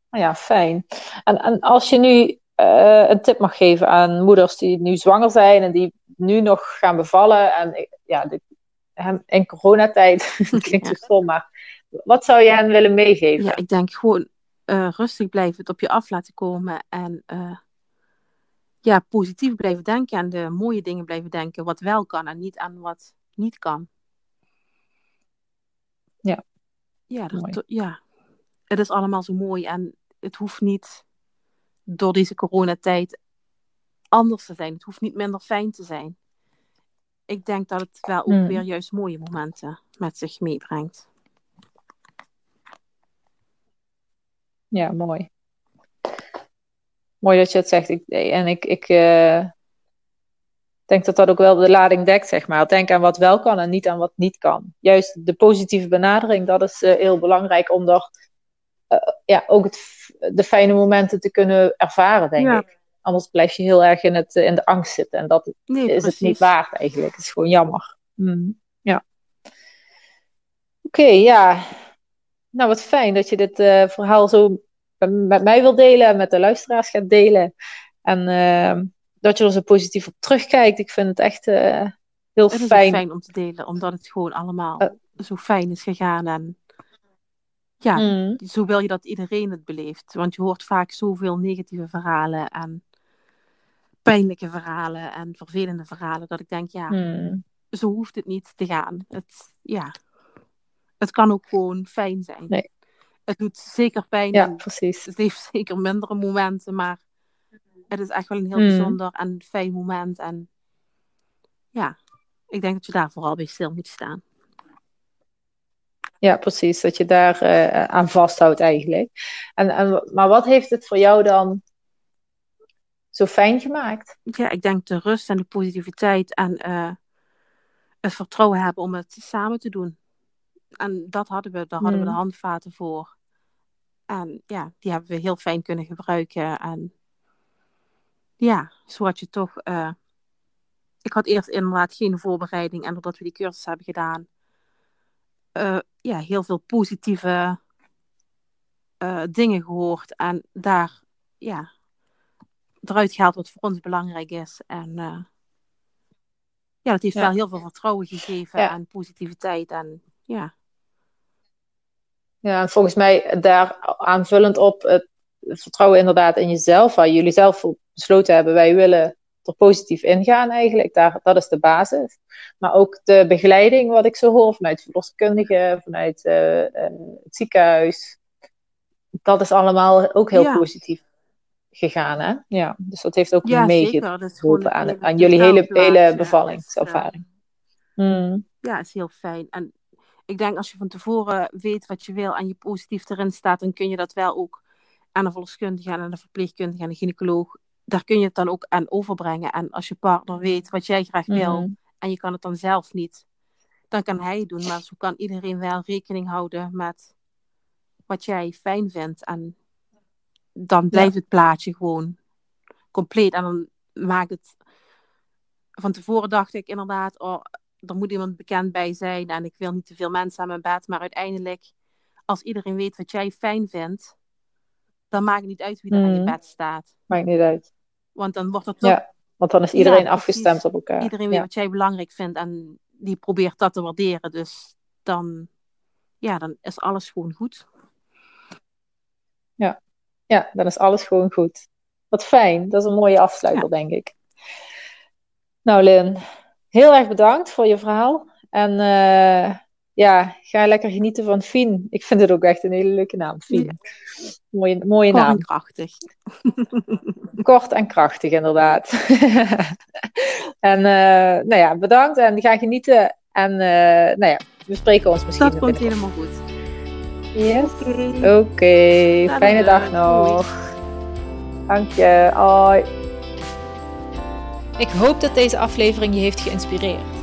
Nou 0.10 0.24
ja, 0.24 0.36
fijn. 0.36 0.86
En, 1.24 1.38
en 1.38 1.60
als 1.60 1.90
je 1.90 1.98
nu 2.00 2.40
eh, 2.56 3.10
een 3.10 3.22
tip 3.22 3.40
mag 3.40 3.58
geven 3.58 3.88
aan 3.88 4.24
moeders 4.24 4.58
die 4.58 4.80
nu 4.80 4.98
zwanger 4.98 5.32
zijn 5.32 5.64
en 5.64 5.72
die 5.72 5.94
nu 6.06 6.42
nog 6.42 6.78
gaan 6.78 6.96
bevallen 6.96 7.54
en 7.54 7.74
eh, 7.74 7.86
ja, 8.04 8.30
in 9.26 9.46
coronatijd, 9.46 10.38
het 10.52 10.64
klinkt 10.64 10.88
zo 10.88 10.94
stom, 10.94 11.26
maar 11.26 11.50
wat 11.90 12.26
zou 12.26 12.42
je 12.42 12.50
hen 12.50 12.68
willen 12.68 12.94
meegeven? 12.94 13.46
Ja, 13.46 13.56
ik 13.56 13.68
denk 13.68 13.92
gewoon 13.92 14.28
eh, 14.66 14.90
rustig 14.92 15.30
blijven, 15.30 15.58
het 15.58 15.70
op 15.70 15.80
je 15.80 15.90
af 15.90 16.10
laten 16.10 16.34
komen 16.34 16.86
en 16.90 17.24
ja, 18.80 19.00
positief 19.00 19.56
blijven 19.56 19.84
denken 19.84 20.18
aan 20.18 20.30
de 20.30 20.50
mooie 20.50 20.82
dingen 20.82 21.06
blijven 21.06 21.30
denken, 21.30 21.64
wat 21.64 21.80
wel 21.80 22.06
kan 22.06 22.28
en 22.28 22.40
niet 22.40 22.58
aan 22.58 22.80
wat 22.80 23.14
niet 23.36 23.60
kan. 23.60 23.88
Ja. 26.20 26.44
Ja, 27.06 27.28
dat, 27.28 27.64
ja, 27.68 28.02
het 28.66 28.80
is 28.80 28.90
allemaal 28.90 29.24
zo 29.24 29.34
mooi 29.34 29.66
en 29.66 29.96
het 30.20 30.36
hoeft 30.36 30.62
niet 30.62 31.06
door 31.84 32.14
deze 32.14 32.36
coronatijd 32.36 33.20
anders 34.10 34.46
te 34.46 34.54
zijn. 34.54 34.74
Het 34.74 34.84
hoeft 34.84 35.02
niet 35.02 35.16
minder 35.16 35.40
fijn 35.40 35.72
te 35.72 35.84
zijn. 35.84 36.18
Ik 37.26 37.46
denk 37.46 37.68
dat 37.68 37.80
het 37.80 37.98
wel 38.02 38.20
ook 38.20 38.26
Hmm. 38.26 38.48
weer 38.48 38.62
juist 38.62 38.92
mooie 38.92 39.20
momenten 39.20 39.80
met 39.98 40.18
zich 40.18 40.40
meebrengt. 40.40 41.08
Ja, 44.68 44.92
mooi. 44.92 45.30
Mooi 47.18 47.38
dat 47.38 47.52
je 47.52 47.58
het 47.58 47.68
zegt. 47.68 47.90
Ik, 47.90 48.04
en 48.08 48.48
ik, 48.48 48.66
ik 48.66 48.90
eh, 48.90 49.46
denk 50.86 51.06
dat 51.06 51.16
dat 51.16 51.30
ook 51.30 51.38
wel 51.38 51.56
de 51.56 51.70
lading 51.70 52.06
dekt, 52.06 52.28
zeg 52.28 52.48
maar. 52.48 52.68
Denk 52.68 52.92
aan 52.92 53.02
wat 53.02 53.18
wel 53.18 53.40
kan 53.40 53.60
en 53.60 53.70
niet 53.70 53.88
aan 53.88 53.98
wat 53.98 54.12
niet 54.16 54.38
kan. 54.38 54.74
Juist 54.80 55.26
de 55.26 55.34
positieve 55.34 55.88
benadering, 55.88 56.48
dat 56.48 56.62
is 56.62 56.82
eh, 56.82 56.96
heel 56.96 57.20
belangrijk 57.20 57.72
om 57.72 57.86
eh, 57.86 58.10
ja, 59.26 59.44
ook 59.48 59.64
het, 59.64 59.80
de 60.34 60.44
fijne 60.44 60.74
momenten 60.74 61.20
te 61.20 61.32
kunnen 61.32 61.74
ervaren, 61.78 62.30
denk 62.30 62.48
Ja. 62.48 62.60
ik. 62.60 62.80
anders 63.02 63.28
blijf 63.28 63.54
je 63.54 63.64
heel 63.64 63.84
erg 63.84 64.04
in, 64.04 64.16
het, 64.16 64.36
in 64.36 64.56
de 64.56 64.66
angst 64.66 64.94
zitten. 64.94 65.20
En 65.20 65.28
dat 65.28 65.54
is 65.66 66.06
het 66.06 66.20
niet 66.20 66.38
waard 66.38 66.74
eigenlijk. 66.74 67.12
Het 67.12 67.26
is 67.26 67.32
gewoon 67.32 67.50
jammer. 67.50 67.98
Hmm. 68.14 68.60
Ja. 68.82 69.04
Oké, 70.82 71.06
ja. 71.06 71.64
Nou, 72.50 72.70
wat 72.70 72.82
fijn 72.82 73.14
dat 73.14 73.30
je 73.30 73.38
dit 73.38 73.60
uh, 73.60 73.88
verhaal 73.88 74.28
zo 74.28 74.62
met 75.08 75.44
mij 75.44 75.62
wil 75.62 75.76
delen 75.76 76.08
en 76.08 76.18
met 76.18 76.32
de 76.32 76.40
luisteraars 76.40 76.90
gaat 76.90 77.10
delen. 77.10 77.54
En 78.02 78.20
uh, 78.28 78.82
dat 79.20 79.38
je 79.38 79.44
er 79.44 79.52
zo 79.52 79.62
positief 79.62 80.08
op 80.08 80.14
terugkijkt. 80.20 80.80
Ik 80.80 80.92
vind 80.92 81.08
het 81.08 81.20
echt 81.20 81.48
uh, 81.48 81.86
heel 82.34 82.50
het 82.50 82.62
fijn. 82.62 82.92
fijn 82.92 83.12
om 83.12 83.20
te 83.20 83.32
delen, 83.32 83.68
omdat 83.68 83.92
het 83.92 84.12
gewoon 84.12 84.32
allemaal 84.32 84.98
zo 85.18 85.36
fijn 85.36 85.72
is 85.72 85.84
gegaan. 85.84 86.28
En 86.28 86.58
ja, 87.84 87.98
mm. 87.98 88.38
zo 88.46 88.66
wil 88.66 88.80
je 88.80 88.88
dat 88.88 89.06
iedereen 89.06 89.52
het 89.52 89.66
beleeft. 89.66 90.14
Want 90.14 90.36
je 90.36 90.42
hoort 90.42 90.64
vaak 90.64 90.92
zoveel 90.92 91.38
negatieve 91.38 91.88
verhalen 91.88 92.48
en 92.48 92.84
pijnlijke 94.02 94.50
verhalen 94.50 95.14
en 95.14 95.36
vervelende 95.36 95.86
verhalen. 95.86 96.28
Dat 96.28 96.40
ik 96.40 96.50
denk, 96.50 96.70
ja, 96.70 96.90
mm. 96.90 97.44
zo 97.70 97.88
hoeft 97.88 98.16
het 98.16 98.26
niet 98.26 98.54
te 98.56 98.66
gaan. 98.66 99.06
Het, 99.08 99.54
ja, 99.62 99.96
het 100.98 101.12
kan 101.12 101.32
ook 101.32 101.48
gewoon 101.48 101.86
fijn 101.86 102.24
zijn. 102.24 102.46
Nee. 102.48 102.72
Het 103.24 103.38
doet 103.38 103.58
zeker 103.58 104.08
pijn. 104.08 104.34
Ja, 104.34 104.50
precies. 104.50 105.06
Het 105.06 105.18
heeft 105.18 105.50
zeker 105.52 105.78
mindere 105.78 106.16
momenten, 106.16 106.76
maar 106.76 107.00
het 107.88 108.00
is 108.00 108.10
echt 108.10 108.28
wel 108.28 108.38
een 108.38 108.48
heel 108.48 108.60
mm. 108.60 108.68
bijzonder 108.68 109.12
en 109.12 109.42
fijn 109.46 109.72
moment. 109.72 110.20
En 110.20 110.50
ja, 111.70 111.98
ik 112.48 112.62
denk 112.62 112.74
dat 112.74 112.86
je 112.86 112.92
daar 112.92 113.12
vooral 113.12 113.36
bij 113.36 113.46
stil 113.46 113.74
moet 113.74 113.88
staan. 113.88 114.22
Ja, 116.24 116.38
precies. 116.38 116.82
Dat 116.82 116.98
je 116.98 117.06
daar 117.06 117.44
uh, 117.44 117.84
aan 117.84 118.10
vasthoudt 118.10 118.60
eigenlijk. 118.60 119.10
En, 119.54 119.70
en, 119.70 120.10
maar 120.14 120.28
wat 120.28 120.46
heeft 120.46 120.70
het 120.70 120.88
voor 120.88 120.98
jou 120.98 121.24
dan 121.24 121.62
zo 123.10 123.26
fijn 123.26 123.60
gemaakt? 123.60 124.18
Ja, 124.24 124.50
ik 124.50 124.62
denk 124.62 124.86
de 124.86 125.00
rust 125.00 125.30
en 125.30 125.38
de 125.38 125.44
positiviteit 125.44 126.34
en 126.34 126.62
uh, 126.68 126.92
het 128.00 128.14
vertrouwen 128.14 128.62
hebben 128.62 128.84
om 128.84 128.94
het 128.94 129.16
samen 129.20 129.60
te 129.60 129.70
doen. 129.70 129.98
En 130.70 131.06
dat 131.10 131.28
hadden 131.28 131.52
we, 131.52 131.66
daar 131.68 131.80
hadden 131.80 132.00
we 132.00 132.06
de 132.06 132.12
Hmm. 132.12 132.20
handvaten 132.20 132.72
voor. 132.72 133.18
En 134.06 134.44
ja, 134.46 134.72
die 134.80 134.92
hebben 134.92 135.10
we 135.10 135.16
heel 135.16 135.36
fijn 135.36 135.62
kunnen 135.62 135.86
gebruiken. 135.86 136.60
En 136.60 136.94
ja, 138.36 138.72
zo 138.86 139.06
had 139.06 139.20
je 139.20 139.30
toch. 139.30 139.56
Uh, 139.64 139.92
ik 141.02 141.14
had 141.14 141.26
eerst 141.26 141.50
inderdaad 141.50 141.94
geen 141.94 142.20
voorbereiding. 142.20 142.84
En 142.84 142.94
doordat 142.94 143.18
we 143.18 143.24
die 143.24 143.34
cursus 143.34 143.66
hebben 143.66 143.86
gedaan, 143.86 144.28
uh, 145.54 145.80
ja, 146.02 146.18
heel 146.20 146.44
veel 146.44 146.58
positieve 146.58 147.60
uh, 149.04 149.24
dingen 149.30 149.64
gehoord. 149.64 150.16
En 150.16 150.44
daar, 150.52 151.02
ja, 151.38 151.72
eruit 152.82 153.14
gehaald 153.14 153.36
wat 153.36 153.50
voor 153.50 153.62
ons 153.70 153.80
belangrijk 153.80 154.30
is. 154.30 154.62
En 154.68 154.94
ja, 156.82 156.92
dat 156.92 157.02
heeft 157.02 157.16
Ja. 157.16 157.22
wel 157.22 157.32
heel 157.32 157.48
veel 157.48 157.60
vertrouwen 157.60 158.08
gegeven 158.08 158.60
Ja. 158.60 158.72
en 158.72 158.88
positiviteit. 158.88 159.72
En 159.72 160.04
ja, 160.22 160.56
Ja, 162.40 162.62
en 162.62 162.70
volgens 162.70 162.96
mij 162.96 163.40
daar 163.40 163.78
aanvullend 163.98 164.58
op 164.58 164.82
het 164.82 165.08
vertrouwen 165.40 166.00
inderdaad 166.00 166.38
in 166.38 166.50
jezelf, 166.50 166.96
waar 166.96 167.10
jullie 167.10 167.32
zelf 167.32 167.66
besloten 167.94 168.36
hebben, 168.36 168.54
wij 168.54 168.76
willen 168.76 169.18
er 169.48 169.54
positief 169.54 170.04
ingaan 170.04 170.50
eigenlijk, 170.50 170.94
daar, 170.94 171.20
dat 171.24 171.36
is 171.36 171.48
de 171.48 171.60
basis. 171.60 172.20
Maar 172.58 172.74
ook 172.74 173.02
de 173.04 173.26
begeleiding, 173.28 173.90
wat 173.92 174.06
ik 174.06 174.16
zo 174.16 174.32
hoor, 174.32 174.54
vanuit 174.54 174.82
verloskundigen, 174.82 175.82
vanuit 175.82 176.26
eh, 176.26 176.86
eh, 176.86 176.92
het 177.24 177.36
ziekenhuis, 177.36 178.20
dat 179.10 179.42
is 179.42 179.52
allemaal 179.52 180.14
ook 180.14 180.32
heel 180.32 180.42
Ja. 180.42 180.58
positief 180.58 181.04
gegaan, 181.72 182.20
hè? 182.20 182.34
Ja, 182.48 182.76
dus 182.78 183.02
dat 183.02 183.16
heeft 183.16 183.36
ook 183.36 183.48
ja 183.48 183.66
meegeholpen 183.66 184.72
aan, 184.72 185.04
aan 185.04 185.18
jullie 185.18 185.42
hele, 185.42 185.68
hele 185.70 186.16
bevallingservaring. 186.16 187.26
Mm. 187.96 188.48
ja, 188.60 188.80
is 188.80 188.94
heel 188.94 189.08
fijn. 189.08 189.48
En 189.50 189.74
ik 190.26 190.38
denk 190.38 190.58
als 190.58 190.72
je 190.72 190.78
van 190.78 190.88
tevoren 190.88 191.50
weet 191.52 191.86
wat 191.86 192.06
je 192.06 192.14
wil 192.14 192.36
en 192.36 192.48
je 192.48 192.54
positief 192.54 193.10
erin 193.10 193.32
staat, 193.32 193.60
dan 193.60 193.74
kun 193.74 193.90
je 193.90 193.96
dat 193.96 194.14
wel 194.14 194.36
ook 194.36 194.64
aan 195.12 195.26
een 195.26 195.32
verloskundige 195.32 195.92
en 195.92 196.00
aan 196.00 196.12
een 196.12 196.18
verpleegkundige 196.18 196.84
en 196.84 196.90
een 196.90 196.96
gynaecoloog. 196.96 197.58
Daar 197.86 198.04
kun 198.04 198.20
je 198.20 198.26
het 198.26 198.36
dan 198.36 198.50
ook 198.50 198.66
aan 198.70 198.92
overbrengen. 198.92 199.52
En 199.52 199.70
als 199.70 199.88
je 199.88 199.96
partner 199.96 200.38
weet 200.40 200.70
wat 200.70 200.86
jij 200.86 201.04
graag 201.04 201.26
wil 201.26 201.60
Mhm. 201.62 201.72
en 201.98 202.10
je 202.10 202.18
kan 202.18 202.34
het 202.34 202.42
dan 202.42 202.56
zelf 202.56 202.94
niet, 202.94 203.26
dan 203.88 204.04
kan 204.04 204.20
hij 204.22 204.40
het 204.40 204.50
doen. 204.50 204.64
Maar 204.68 204.82
zo 204.82 204.94
kan 204.98 205.14
iedereen 205.18 205.60
wel 205.60 205.82
rekening 205.86 206.30
houden 206.30 206.70
met 206.76 207.16
wat 208.06 208.26
jij 208.26 208.52
fijn 208.52 208.90
vindt. 208.90 209.26
En 209.26 209.58
dan 210.54 210.90
blijft 210.90 211.16
het 211.16 211.28
plaatje 211.28 211.76
gewoon 211.76 212.18
compleet. 212.92 213.34
En 213.34 213.42
dan 213.44 213.68
maakt 214.06 214.30
het. 214.30 214.56
Van 215.72 215.92
tevoren 215.92 216.30
dacht 216.30 216.54
ik 216.54 216.68
inderdaad, 216.68 217.20
oh, 217.20 217.42
er 217.80 217.96
moet 217.96 218.12
iemand 218.12 218.36
bekend 218.36 218.72
bij 218.72 218.94
zijn 218.94 219.28
en 219.28 219.46
ik 219.46 219.54
wil 219.58 219.72
niet 219.72 219.86
te 219.86 219.96
veel 219.96 220.10
mensen 220.10 220.42
aan 220.42 220.48
mijn 220.48 220.62
bed. 220.62 220.88
Maar 220.88 221.00
uiteindelijk, 221.00 221.72
als 222.26 222.42
iedereen 222.42 222.76
weet 222.76 222.98
wat 222.98 223.12
jij 223.12 223.32
fijn 223.32 223.68
vindt, 223.68 224.16
dan 225.10 225.24
maakt 225.24 225.40
het 225.40 225.50
niet 225.50 225.62
uit 225.62 225.82
wie 225.82 225.92
er 225.92 226.04
aan 226.04 226.14
je 226.14 226.20
Mhm. 226.22 226.32
bed 226.32 226.46
staat. 226.46 226.96
Maakt 227.06 227.26
niet 227.26 227.40
uit. 227.40 227.73
Want 228.14 228.34
dan 228.34 228.52
wordt 228.52 228.66
het 228.66 228.80
toch 228.80 228.90
Ja, 228.90 229.12
want 229.36 229.52
dan 229.52 229.64
is 229.64 229.74
iedereen 229.74 230.04
Ja, 230.04 230.10
afgestemd 230.10 230.66
op 230.66 230.74
elkaar. 230.74 231.04
iedereen 231.04 231.28
weet 231.28 231.36
Ja. 231.38 231.42
wat 231.42 231.54
jij 231.54 231.70
belangrijk 231.70 232.12
vindt 232.12 232.38
en 232.38 232.80
die 232.90 233.16
probeert 233.16 233.58
dat 233.58 233.74
te 233.74 233.82
waarderen. 233.82 234.32
Dus 234.32 234.76
dan, 235.04 235.48
ja, 236.18 236.38
dan 236.38 236.58
is 236.62 236.80
alles 236.80 237.10
gewoon 237.10 237.34
goed. 237.34 237.66
Ja, 240.26 240.50
dan 240.54 240.66
is 240.66 240.78
alles 240.78 241.04
gewoon 241.04 241.32
goed. 241.32 241.68
Wat 242.08 242.24
fijn. 242.24 242.70
Dat 242.70 242.82
is 242.82 242.88
een 242.88 242.96
mooie 242.96 243.20
afsluiter, 243.20 243.70
denk 243.70 243.92
ik. 243.92 244.14
Nou, 245.62 245.84
Lynn, 245.84 246.18
heel 246.70 246.94
erg 246.96 247.08
bedankt 247.08 247.50
voor 247.50 247.66
je 247.66 247.78
verhaal. 247.78 248.28
En 248.50 248.80
eh, 248.80 249.58
ja, 249.94 250.36
ga 250.42 250.68
lekker 250.68 250.90
genieten 250.90 251.24
van 251.24 251.42
Fien. 251.42 251.88
Ik 251.90 252.04
vind 252.04 252.22
het 252.22 252.32
ook 252.32 252.44
echt 252.44 252.64
een 252.64 252.72
hele 252.72 252.90
leuke 252.90 253.18
naam, 253.18 253.42
Fien. 253.42 253.80
Mooie, 254.50 254.86
mooie 254.86 255.12
naam. 255.12 255.38
krachtig. 255.38 255.92
Kort 257.42 257.72
en 257.72 257.88
krachtig, 257.88 258.32
inderdaad. 258.32 258.92
en 260.60 260.78
eh, 260.78 261.46
nou 261.46 261.56
ja, 261.56 261.76
bedankt 261.76 262.18
en 262.18 262.42
ga 262.42 262.58
genieten. 262.58 263.16
En 263.32 263.52
eh, 263.52 264.18
nou 264.18 264.32
ja, 264.32 264.40
we 264.66 264.76
spreken 264.76 265.12
ons 265.12 265.26
misschien. 265.26 265.50
Dat 265.50 265.60
komt 265.60 265.78
helemaal 265.78 266.10
goed. 266.10 266.42
Yes. 267.36 267.72
Oké. 268.24 269.26
Fijne 269.38 269.64
dag. 269.64 269.90
dag 269.90 269.92
nog. 269.92 270.72
Dank 271.68 271.92
je. 271.92 272.32
Hoi. 272.34 272.84
Ik 274.78 274.90
hoop 274.90 275.22
dat 275.22 275.36
deze 275.36 275.58
aflevering 275.58 276.14
je 276.14 276.20
heeft 276.20 276.40
geïnspireerd. 276.40 277.23